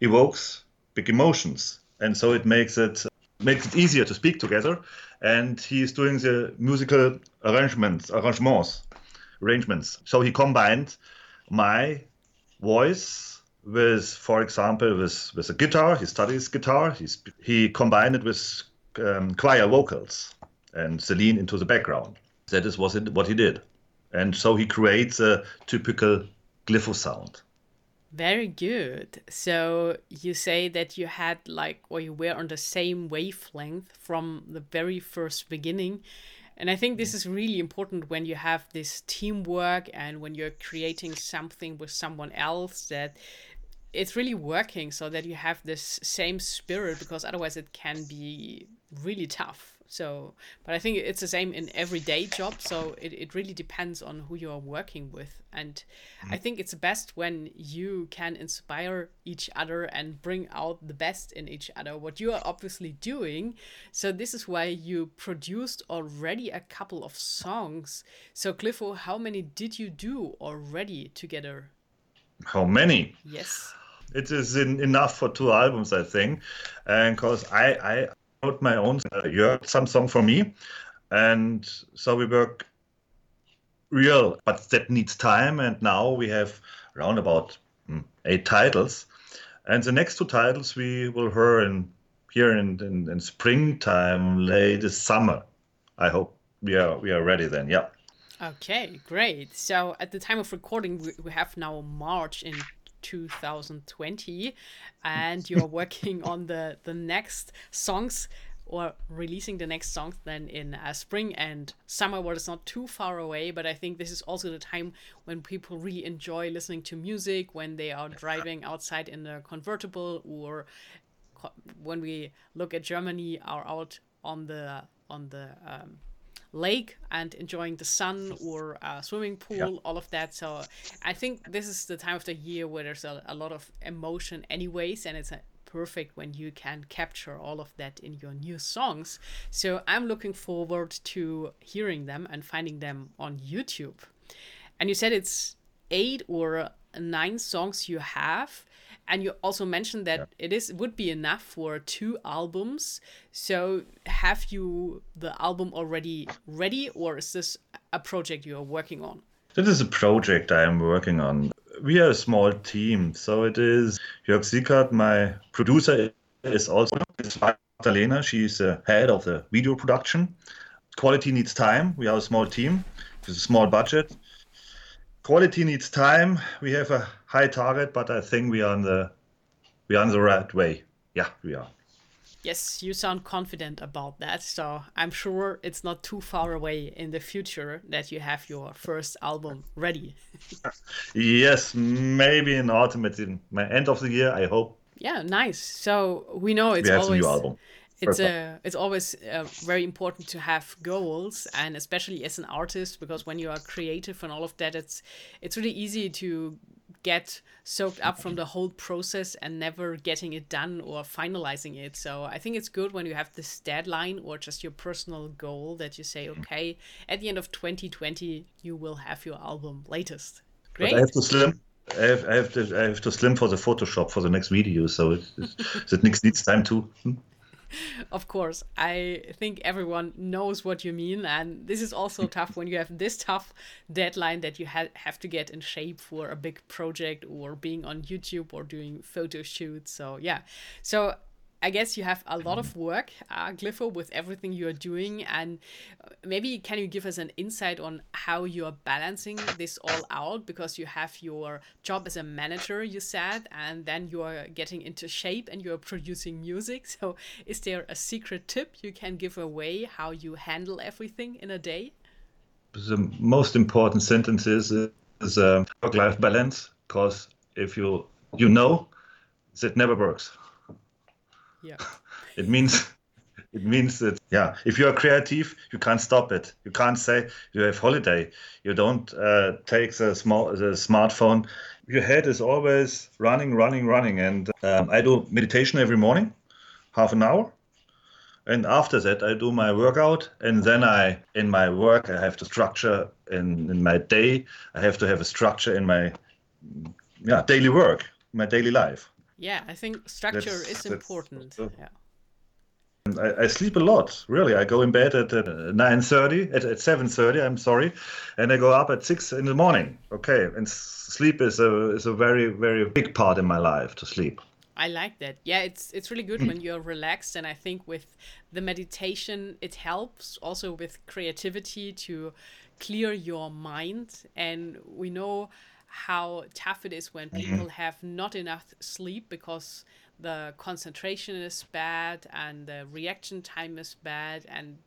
evokes 0.00 0.64
big 0.94 1.08
emotions 1.08 1.80
and 2.00 2.16
so 2.16 2.32
it 2.32 2.44
makes 2.44 2.76
it 2.76 3.06
makes 3.42 3.66
it 3.66 3.76
easier 3.76 4.04
to 4.04 4.14
speak 4.14 4.38
together. 4.40 4.80
And 5.20 5.60
he 5.60 5.82
is 5.82 5.92
doing 5.92 6.18
the 6.18 6.54
musical 6.58 7.18
arrangements, 7.44 8.10
arrangements, 8.10 8.82
arrangements. 9.40 9.98
So 10.04 10.20
he 10.20 10.32
combined 10.32 10.96
my 11.50 12.02
voice 12.60 13.40
with, 13.64 14.08
for 14.08 14.42
example, 14.42 14.96
with 14.96 15.32
with 15.34 15.50
a 15.50 15.54
guitar. 15.54 15.96
He 15.96 16.06
studies 16.06 16.48
guitar. 16.48 16.90
He's, 16.90 17.22
he 17.42 17.68
combined 17.68 18.16
it 18.16 18.24
with 18.24 18.62
um, 18.98 19.34
choir 19.34 19.66
vocals 19.66 20.34
and 20.74 21.02
Celine 21.02 21.38
into 21.38 21.58
the 21.58 21.64
background. 21.64 22.16
That 22.50 22.66
is 22.66 22.78
was 22.78 22.94
it, 22.96 23.08
what 23.10 23.28
he 23.28 23.34
did. 23.34 23.60
And 24.12 24.36
so 24.36 24.56
he 24.56 24.66
creates 24.66 25.20
a 25.20 25.44
typical 25.66 26.24
glypho 26.66 26.94
sound. 26.94 27.40
Very 28.12 28.46
good. 28.46 29.22
So 29.30 29.96
you 30.10 30.34
say 30.34 30.68
that 30.68 30.98
you 30.98 31.06
had 31.06 31.38
like, 31.46 31.80
or 31.88 31.98
you 31.98 32.12
were 32.12 32.34
on 32.34 32.48
the 32.48 32.58
same 32.58 33.08
wavelength 33.08 33.96
from 33.98 34.44
the 34.50 34.60
very 34.60 35.00
first 35.00 35.48
beginning. 35.48 36.02
And 36.58 36.70
I 36.70 36.76
think 36.76 36.98
this 36.98 37.14
is 37.14 37.26
really 37.26 37.58
important 37.58 38.10
when 38.10 38.26
you 38.26 38.34
have 38.34 38.66
this 38.74 39.02
teamwork 39.06 39.88
and 39.94 40.20
when 40.20 40.34
you're 40.34 40.50
creating 40.50 41.14
something 41.14 41.78
with 41.78 41.90
someone 41.90 42.32
else 42.32 42.84
that 42.88 43.16
it's 43.92 44.16
really 44.16 44.34
working 44.34 44.90
so 44.90 45.08
that 45.08 45.24
you 45.24 45.34
have 45.34 45.60
this 45.64 46.00
same 46.02 46.38
spirit 46.38 46.98
because 46.98 47.24
otherwise 47.24 47.56
it 47.56 47.72
can 47.72 48.04
be 48.04 48.66
really 49.02 49.26
tough 49.26 49.72
so, 49.92 50.32
but 50.64 50.74
I 50.74 50.78
think 50.78 50.96
it's 50.96 51.20
the 51.20 51.28
same 51.28 51.52
in 51.52 51.68
everyday 51.74 52.24
job. 52.24 52.54
So 52.60 52.96
it, 52.98 53.12
it 53.12 53.34
really 53.34 53.52
depends 53.52 54.00
on 54.00 54.20
who 54.20 54.36
you 54.36 54.50
are 54.50 54.58
working 54.58 55.12
with. 55.12 55.42
And. 55.52 55.84
I 56.30 56.38
think 56.38 56.58
it's 56.58 56.72
best 56.72 57.14
when 57.14 57.50
you 57.54 58.08
can 58.10 58.34
inspire 58.34 59.10
each 59.26 59.50
other 59.54 59.84
and 59.84 60.22
bring 60.22 60.48
out 60.50 60.86
the 60.86 60.94
best 60.94 61.32
in 61.32 61.46
each 61.46 61.70
other, 61.76 61.98
what 61.98 62.20
you 62.20 62.32
are 62.32 62.40
obviously 62.42 62.92
doing. 62.92 63.54
So 63.90 64.12
this 64.12 64.32
is 64.32 64.48
why 64.48 64.64
you 64.64 65.10
produced 65.18 65.82
already 65.90 66.48
a 66.48 66.60
couple 66.60 67.04
of 67.04 67.14
songs. 67.14 68.02
So 68.32 68.54
Glypho, 68.54 68.96
how 68.96 69.18
many 69.18 69.42
did 69.42 69.78
you 69.78 69.90
do 69.90 70.36
already 70.40 71.08
together? 71.08 71.68
How 72.46 72.64
many? 72.64 73.14
Yes 73.24 73.74
it 74.14 74.30
is 74.30 74.56
in, 74.56 74.80
enough 74.80 75.18
for 75.18 75.28
two 75.28 75.52
albums, 75.52 75.92
I 75.92 76.02
think, 76.02 76.40
and 76.86 77.16
because 77.16 77.50
I, 77.52 77.72
I 77.74 78.08
wrote 78.42 78.62
my 78.62 78.76
own. 78.76 79.00
Uh, 79.12 79.28
you 79.28 79.42
heard 79.42 79.68
some 79.68 79.86
song 79.86 80.08
for 80.08 80.22
me, 80.22 80.54
and 81.10 81.68
so 81.94 82.16
we 82.16 82.26
work 82.26 82.66
real, 83.90 84.38
but 84.44 84.68
that 84.70 84.90
needs 84.90 85.16
time. 85.16 85.60
And 85.60 85.80
now 85.82 86.10
we 86.10 86.28
have 86.28 86.60
around 86.96 87.18
about 87.18 87.56
mm, 87.88 88.04
eight 88.24 88.44
titles, 88.44 89.06
and 89.66 89.82
the 89.82 89.92
next 89.92 90.18
two 90.18 90.24
titles 90.24 90.74
we 90.74 91.08
will 91.08 91.30
hear 91.30 91.60
in 91.60 91.90
here 92.32 92.56
in, 92.56 92.80
in, 92.80 93.10
in 93.10 93.20
springtime, 93.20 94.46
late 94.46 94.82
summer. 94.90 95.42
I 95.98 96.08
hope 96.08 96.36
we 96.62 96.76
are 96.76 96.98
we 96.98 97.10
are 97.10 97.22
ready 97.22 97.46
then. 97.46 97.68
Yeah. 97.68 97.86
Okay, 98.40 99.00
great. 99.06 99.56
So 99.56 99.94
at 100.00 100.10
the 100.10 100.18
time 100.18 100.40
of 100.40 100.50
recording, 100.50 100.98
we, 100.98 101.12
we 101.22 101.30
have 101.30 101.56
now 101.56 101.80
March 101.82 102.42
in 102.42 102.56
2020 103.02 104.54
and 105.04 105.50
you're 105.50 105.66
working 105.66 106.22
on 106.24 106.46
the 106.46 106.78
the 106.84 106.94
next 106.94 107.52
songs 107.70 108.28
or 108.66 108.94
releasing 109.10 109.58
the 109.58 109.66
next 109.66 109.92
songs 109.92 110.14
then 110.24 110.48
in 110.48 110.74
uh, 110.74 110.92
spring 110.94 111.34
and 111.34 111.74
summer, 111.86 112.20
what 112.20 112.36
is 112.36 112.48
not 112.48 112.64
too 112.64 112.86
far 112.86 113.18
away. 113.18 113.50
But 113.50 113.66
I 113.66 113.74
think 113.74 113.98
this 113.98 114.10
is 114.10 114.22
also 114.22 114.50
the 114.50 114.58
time 114.58 114.94
when 115.24 115.42
people 115.42 115.76
really 115.76 116.06
enjoy 116.06 116.48
listening 116.48 116.80
to 116.84 116.96
music 116.96 117.54
when 117.54 117.76
they 117.76 117.92
are 117.92 118.08
driving 118.08 118.64
outside 118.64 119.10
in 119.10 119.26
a 119.26 119.42
convertible 119.42 120.22
or 120.24 120.64
when 121.82 122.00
we 122.00 122.32
look 122.54 122.72
at 122.72 122.82
Germany, 122.82 123.40
are 123.44 123.66
out 123.66 123.98
on 124.24 124.46
the 124.46 124.84
on 125.10 125.28
the 125.28 125.50
um, 125.66 125.98
lake 126.52 126.98
and 127.10 127.34
enjoying 127.34 127.76
the 127.76 127.84
sun 127.84 128.32
or 128.44 128.76
a 128.82 129.02
swimming 129.02 129.36
pool, 129.36 129.56
yeah. 129.56 129.78
all 129.84 129.96
of 129.96 130.08
that. 130.10 130.34
So 130.34 130.62
I 131.02 131.12
think 131.12 131.50
this 131.50 131.66
is 131.66 131.86
the 131.86 131.96
time 131.96 132.16
of 132.16 132.24
the 132.24 132.34
year 132.34 132.68
where 132.68 132.84
there's 132.84 133.04
a, 133.04 133.22
a 133.26 133.34
lot 133.34 133.52
of 133.52 133.70
emotion, 133.80 134.46
anyways, 134.50 135.06
and 135.06 135.16
it's 135.16 135.32
a, 135.32 135.40
perfect 135.72 136.16
when 136.18 136.34
you 136.34 136.52
can 136.52 136.84
capture 136.90 137.38
all 137.38 137.58
of 137.58 137.72
that 137.78 137.98
in 138.00 138.12
your 138.20 138.34
new 138.34 138.58
songs. 138.58 139.18
So 139.50 139.80
I'm 139.88 140.06
looking 140.06 140.34
forward 140.34 140.90
to 141.04 141.52
hearing 141.60 142.04
them 142.04 142.28
and 142.30 142.44
finding 142.44 142.80
them 142.80 143.10
on 143.18 143.38
YouTube. 143.38 144.00
And 144.78 144.90
you 144.90 144.94
said 144.94 145.12
it's 145.12 145.56
eight 145.90 146.22
or 146.28 146.68
nine 146.98 147.38
songs 147.38 147.88
you 147.88 148.00
have 148.00 148.64
and 149.08 149.22
you 149.22 149.32
also 149.42 149.64
mentioned 149.64 150.06
that 150.06 150.18
yeah. 150.20 150.46
it 150.46 150.52
is 150.52 150.72
would 150.72 150.96
be 150.96 151.10
enough 151.10 151.42
for 151.42 151.78
two 151.78 152.18
albums 152.24 153.00
so 153.32 153.82
have 154.06 154.46
you 154.50 155.02
the 155.16 155.34
album 155.42 155.72
already 155.74 156.28
ready 156.46 156.88
or 156.90 157.18
is 157.18 157.32
this 157.32 157.56
a 157.92 157.98
project 157.98 158.46
you're 158.46 158.62
working 158.62 159.02
on 159.02 159.20
this 159.54 159.68
is 159.68 159.80
a 159.80 159.86
project 159.86 160.52
i 160.52 160.62
am 160.62 160.78
working 160.78 161.20
on 161.20 161.52
we 161.82 162.00
are 162.00 162.10
a 162.10 162.14
small 162.14 162.52
team 162.52 163.12
so 163.14 163.44
it 163.44 163.58
is 163.58 164.00
jörg 164.28 164.44
siekert 164.44 164.92
my 164.92 165.34
producer 165.52 166.12
is 166.44 166.68
also 166.68 166.96
Magdalena. 167.82 168.22
She's 168.22 168.58
the 168.58 168.80
head 168.86 169.10
of 169.10 169.24
the 169.24 169.44
video 169.50 169.74
production. 169.74 170.34
Quality 170.96 171.32
needs 171.32 171.52
time. 171.52 171.94
We 171.96 172.06
are 172.06 172.18
a 172.18 172.20
small 172.20 172.46
team 172.46 172.84
with 173.26 173.36
a 173.36 173.40
small 173.40 173.66
budget 173.66 174.16
quality 175.22 175.64
needs 175.64 175.90
time. 175.90 176.38
We 176.60 176.72
have 176.72 176.90
a 176.90 177.08
high 177.26 177.48
target, 177.48 177.92
but 177.92 178.10
I 178.10 178.20
think 178.20 178.50
we 178.50 178.62
are 178.62 178.72
on 178.72 178.82
the 178.82 179.10
we 179.88 179.96
are 179.96 180.02
on 180.02 180.10
the 180.10 180.20
right 180.20 180.52
way. 180.54 180.84
Yeah, 181.14 181.28
we 181.42 181.54
are. 181.54 181.68
Yes, 182.42 182.82
you 182.82 182.92
sound 182.92 183.22
confident 183.22 183.80
about 183.80 184.18
that. 184.18 184.42
So 184.42 184.82
I'm 184.96 185.12
sure 185.12 185.60
it's 185.62 185.84
not 185.84 186.02
too 186.02 186.20
far 186.20 186.52
away 186.52 186.92
in 186.96 187.12
the 187.12 187.20
future 187.20 187.82
that 187.88 188.10
you 188.10 188.18
have 188.18 188.48
your 188.48 188.74
first 188.74 189.16
album 189.22 189.62
ready. 189.76 190.16
yes, 191.14 191.72
maybe 191.74 192.56
in 192.56 192.68
autumn, 192.68 193.04
at 193.04 193.16
the 193.16 193.38
end 193.70 193.88
of 193.88 194.00
the 194.00 194.10
year, 194.10 194.32
I 194.32 194.46
hope. 194.46 194.76
Yeah, 194.96 195.22
nice. 195.22 195.58
So 195.58 196.26
we 196.34 196.52
know 196.54 196.72
it's 196.72 196.88
we 196.88 196.96
always 196.96 197.20
a 197.20 197.22
new 197.22 197.28
album 197.28 197.58
it's 198.02 198.20
a 198.20 198.60
it's 198.64 198.74
always 198.74 199.14
uh, 199.14 199.44
very 199.64 199.84
important 199.84 200.28
to 200.28 200.40
have 200.40 200.76
goals 200.82 201.46
and 201.54 201.76
especially 201.76 202.24
as 202.24 202.38
an 202.38 202.44
artist 202.46 203.00
because 203.00 203.24
when 203.26 203.38
you 203.38 203.50
are 203.50 203.58
creative 203.58 204.22
and 204.22 204.32
all 204.32 204.44
of 204.44 204.56
that 204.56 204.74
it's 204.74 205.02
it's 205.40 205.56
really 205.56 205.70
easy 205.70 206.10
to 206.10 206.58
get 207.02 207.40
soaked 207.64 208.00
up 208.02 208.20
from 208.20 208.34
the 208.34 208.44
whole 208.44 208.68
process 208.68 209.34
and 209.36 209.58
never 209.58 209.96
getting 209.96 210.34
it 210.34 210.48
done 210.48 210.80
or 210.80 211.02
finalizing 211.02 211.76
it. 211.76 211.96
So 211.96 212.24
i 212.24 212.38
think 212.38 212.56
it's 212.56 212.68
good 212.68 212.92
when 212.92 213.06
you 213.06 213.14
have 213.14 213.32
this 213.34 213.60
deadline 213.60 214.20
or 214.24 214.38
just 214.38 214.62
your 214.62 214.72
personal 214.72 215.28
goal 215.28 215.76
that 215.76 215.98
you 215.98 216.04
say 216.04 216.28
okay 216.28 216.76
at 217.08 217.20
the 217.20 217.28
end 217.28 217.38
of 217.38 217.50
2020 217.52 218.46
you 218.62 218.76
will 218.76 218.96
have 218.96 219.24
your 219.24 219.36
album 219.36 219.84
latest. 219.88 220.42
Great 220.74 220.90
but 220.90 220.96
i 220.96 221.00
have 221.00 221.12
to 221.12 221.22
slim 221.22 221.60
I 221.98 222.04
have, 222.04 222.24
I 222.26 222.34
have 222.36 222.52
to 222.52 222.78
I 222.78 222.82
have 222.84 223.00
to 223.02 223.12
slim 223.12 223.36
for 223.36 223.48
the 223.48 223.56
Photoshop 223.56 224.10
for 224.10 224.20
the 224.20 224.30
next 224.30 224.48
video, 224.48 224.86
so 224.86 225.12
it, 225.12 225.24
it, 225.36 225.92
it 225.92 226.22
needs 226.22 226.42
time 226.42 226.62
too. 226.62 226.88
Of 228.12 228.28
course, 228.28 228.62
I 228.76 229.22
think 229.38 229.60
everyone 229.64 230.12
knows 230.16 230.64
what 230.64 230.84
you 230.84 230.92
mean, 230.92 231.24
and 231.24 231.66
this 231.66 231.80
is 231.80 231.92
also 231.92 232.26
tough 232.38 232.56
when 232.56 232.66
you 232.66 232.78
have 232.78 232.96
this 232.96 233.16
tough 233.16 233.52
deadline 233.92 234.40
that 234.40 234.58
you 234.58 234.66
ha- 234.66 234.92
have 234.94 235.18
to 235.20 235.28
get 235.28 235.50
in 235.50 235.60
shape 235.60 236.00
for 236.00 236.28
a 236.28 236.36
big 236.36 236.60
project 236.68 237.24
or 237.28 237.54
being 237.54 237.84
on 237.84 238.02
YouTube 238.02 238.52
or 238.52 238.62
doing 238.62 239.02
photo 239.02 239.42
shoots. 239.42 239.92
So 239.92 240.16
yeah, 240.16 240.40
so 240.82 241.16
I 241.62 241.70
guess 241.70 241.96
you 241.96 242.02
have 242.02 242.24
a 242.26 242.38
lot 242.38 242.58
of 242.58 242.74
work, 242.74 243.12
uh, 243.30 243.52
with 243.94 244.10
everything 244.12 244.52
you're 244.52 244.72
doing. 244.72 245.22
And 245.22 245.60
maybe 246.26 246.58
can 246.58 246.78
you 246.78 246.88
give 246.88 247.06
us 247.06 247.18
an 247.18 247.30
insight 247.36 247.78
on 247.78 248.02
how 248.12 248.42
you're 248.44 248.74
balancing 248.84 249.38
this 249.58 249.78
all 249.78 250.02
out? 250.10 250.44
Because 250.44 250.76
you 250.76 250.86
have 250.86 251.22
your 251.22 251.60
job 251.84 252.02
as 252.06 252.16
a 252.16 252.24
manager, 252.24 252.82
you 252.82 252.98
said, 252.98 253.48
and 253.52 253.86
then 253.86 254.08
you're 254.08 254.48
getting 254.48 254.82
into 254.82 255.06
shape 255.06 255.48
and 255.52 255.62
you're 255.62 255.78
producing 255.78 256.40
music. 256.40 256.86
So, 257.02 257.16
is 257.46 257.60
there 257.60 257.86
a 257.88 257.94
secret 257.94 258.46
tip 258.48 258.76
you 258.82 258.92
can 258.92 259.16
give 259.16 259.38
away 259.38 259.84
how 259.84 260.10
you 260.10 260.34
handle 260.34 260.80
everything 260.80 261.36
in 261.36 261.50
a 261.50 261.58
day? 261.58 261.92
The 262.72 263.10
most 263.18 263.56
important 263.56 264.02
sentence 264.02 264.46
is, 264.46 264.72
is 265.20 265.38
uh, 265.38 265.64
work-life 265.82 266.20
balance. 266.20 266.70
Because 266.86 267.28
if 267.56 267.76
you 267.76 268.06
you 268.36 268.48
know, 268.48 268.88
it 269.62 269.76
never 269.76 269.94
works 269.94 270.36
yeah. 271.62 271.76
it 272.36 272.48
means 272.48 272.88
it 273.52 273.64
means 273.64 273.98
that 273.98 274.18
yeah 274.30 274.56
if 274.64 274.78
you 274.78 274.86
are 274.88 274.92
creative 274.92 275.54
you 275.72 275.78
can't 275.78 276.00
stop 276.00 276.32
it. 276.32 276.52
You 276.64 276.70
can't 276.70 276.98
say 276.98 277.28
you 277.52 277.62
have 277.62 277.78
holiday. 277.78 278.30
You 278.64 278.74
don't 278.74 279.12
uh, 279.14 279.52
take 279.66 279.96
the 279.96 280.14
small 280.14 280.52
the 280.52 280.76
smartphone. 280.76 281.46
Your 281.86 282.02
head 282.02 282.26
is 282.26 282.40
always 282.40 283.08
running 283.18 283.54
running 283.54 283.86
running. 283.86 284.20
And 284.20 284.50
um, 284.62 284.90
i 284.90 285.00
do 285.00 285.26
meditation 285.30 285.78
every 285.78 285.96
morning 285.96 286.32
half 286.92 287.12
an 287.12 287.22
hour. 287.22 287.52
And 288.46 288.66
after 288.66 289.00
that 289.00 289.22
i 289.22 289.34
do 289.34 289.52
my 289.52 289.72
workout. 289.72 290.30
And 290.40 290.64
then 290.64 290.84
i 290.84 291.18
in 291.34 291.50
my 291.50 291.68
work 291.70 292.10
i 292.10 292.20
have 292.20 292.36
to 292.38 292.44
structure 292.44 293.08
in 293.30 293.70
in 293.70 293.82
my 293.82 293.98
day. 293.98 294.44
I 294.74 294.80
have 294.80 294.98
to 294.98 295.06
have 295.06 295.20
a 295.20 295.24
structure 295.24 295.74
in 295.76 295.86
my 295.86 296.12
yeah 297.24 297.42
daily 297.46 297.68
work 297.68 298.04
my 298.32 298.46
daily 298.46 298.70
life 298.70 299.11
yeah, 299.42 299.64
I 299.66 299.74
think 299.74 300.08
structure 300.08 300.50
that's, 300.50 300.70
is 300.70 300.82
that's, 300.82 300.86
important. 300.86 301.56
yeah. 301.58 301.88
I, 303.18 303.42
I, 303.42 303.46
sleep 303.48 303.74
a 303.74 303.80
lot. 303.80 304.24
Really, 304.28 304.54
I 304.54 304.64
go 304.64 304.82
in 304.82 304.92
bed 304.92 305.16
at 305.16 305.32
uh, 305.32 305.72
nine 305.72 306.00
thirty, 306.00 306.48
at, 306.52 306.64
at 306.64 306.78
seven 306.78 307.08
thirty. 307.08 307.40
I'm 307.40 307.58
sorry, 307.58 307.92
and 308.38 308.52
I 308.52 308.56
go 308.56 308.72
up 308.72 308.90
at 308.90 309.02
six 309.02 309.32
in 309.32 309.44
the 309.44 309.54
morning. 309.54 309.98
Okay, 310.12 310.48
and 310.56 310.68
sleep 310.68 311.40
is 311.40 311.58
a 311.58 311.90
is 311.90 312.06
a 312.06 312.12
very 312.12 312.46
very 312.46 312.88
big 312.88 313.14
part 313.14 313.38
in 313.38 313.44
my 313.44 313.58
life 313.58 313.96
to 313.96 314.06
sleep. 314.06 314.40
I 314.76 314.86
like 314.86 315.18
that. 315.18 315.38
Yeah, 315.42 315.62
it's 315.62 315.90
it's 315.92 316.12
really 316.12 316.22
good 316.22 316.46
when 316.46 316.60
you're 316.60 316.80
relaxed, 316.80 317.34
and 317.34 317.44
I 317.44 317.54
think 317.54 317.88
with 317.88 318.06
the 318.52 318.60
meditation, 318.60 319.56
it 319.60 319.74
helps 319.74 320.38
also 320.40 320.72
with 320.72 321.04
creativity 321.06 321.92
to 321.92 322.32
clear 322.78 323.12
your 323.12 323.50
mind. 323.50 324.22
And 324.36 324.78
we 324.86 325.10
know 325.10 325.50
how 325.92 326.44
tough 326.54 326.86
it 326.86 326.92
is 326.92 327.12
when 327.12 327.28
mm-hmm. 327.28 327.50
people 327.50 327.68
have 327.68 328.02
not 328.02 328.34
enough 328.34 328.74
sleep 328.80 329.26
because 329.28 329.84
the 330.18 330.54
concentration 330.56 331.36
is 331.36 331.64
bad 331.70 332.26
and 332.32 332.66
the 332.66 332.86
reaction 332.90 333.42
time 333.42 333.78
is 333.78 333.96
bad 334.02 334.46
and 334.48 334.78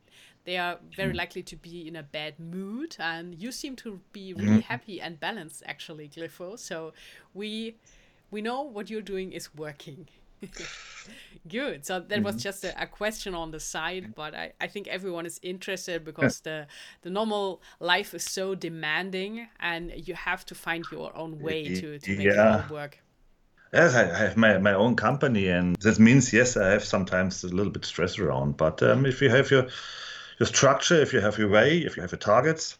they 0.44 0.56
are 0.56 0.78
very 0.96 1.12
mm. 1.12 1.16
likely 1.16 1.42
to 1.44 1.54
be 1.54 1.86
in 1.86 1.94
a 1.94 2.02
bad 2.02 2.40
mood 2.40 2.96
and 2.98 3.40
you 3.40 3.52
seem 3.52 3.76
to 3.76 4.00
be 4.12 4.32
really 4.34 4.48
mm-hmm. 4.48 4.58
happy 4.60 5.00
and 5.00 5.20
balanced 5.20 5.62
actually 5.66 6.08
glypho 6.08 6.58
so 6.58 6.92
we 7.34 7.76
we 8.32 8.40
know 8.40 8.62
what 8.62 8.90
you're 8.90 9.00
doing 9.00 9.30
is 9.30 9.54
working 9.54 10.08
Good. 11.48 11.86
So 11.86 12.00
that 12.00 12.08
mm-hmm. 12.08 12.24
was 12.24 12.42
just 12.42 12.64
a, 12.64 12.82
a, 12.82 12.86
question 12.86 13.34
on 13.34 13.50
the 13.52 13.60
side, 13.60 14.14
but 14.14 14.34
I, 14.34 14.52
I 14.60 14.66
think 14.66 14.88
everyone 14.88 15.26
is 15.26 15.38
interested 15.42 16.04
because 16.04 16.40
the 16.40 16.66
the 17.02 17.10
normal 17.10 17.62
life 17.78 18.14
is 18.14 18.24
so 18.24 18.54
demanding, 18.54 19.46
and 19.60 19.92
you 19.94 20.14
have 20.14 20.44
to 20.46 20.54
find 20.54 20.84
your 20.90 21.16
own 21.16 21.40
way 21.40 21.74
to, 21.80 21.98
to 21.98 22.16
make 22.16 22.26
yeah. 22.26 22.64
it 22.64 22.70
work. 22.70 22.98
Yes, 23.72 23.94
I 23.94 24.04
have 24.04 24.36
my, 24.36 24.58
my 24.58 24.74
own 24.74 24.96
company, 24.96 25.48
and 25.48 25.76
that 25.76 25.98
means 25.98 26.32
yes, 26.32 26.56
I 26.56 26.70
have 26.70 26.84
sometimes 26.84 27.44
a 27.44 27.48
little 27.48 27.72
bit 27.72 27.84
stress 27.84 28.18
around. 28.18 28.56
But 28.56 28.82
um, 28.82 29.06
if 29.06 29.20
you 29.20 29.30
have 29.30 29.50
your 29.50 29.66
your 30.38 30.46
structure, 30.46 31.00
if 31.00 31.12
you 31.12 31.20
have 31.20 31.38
your 31.38 31.48
way, 31.48 31.78
if 31.78 31.96
you 31.96 32.02
have 32.02 32.12
your 32.12 32.18
targets, 32.18 32.78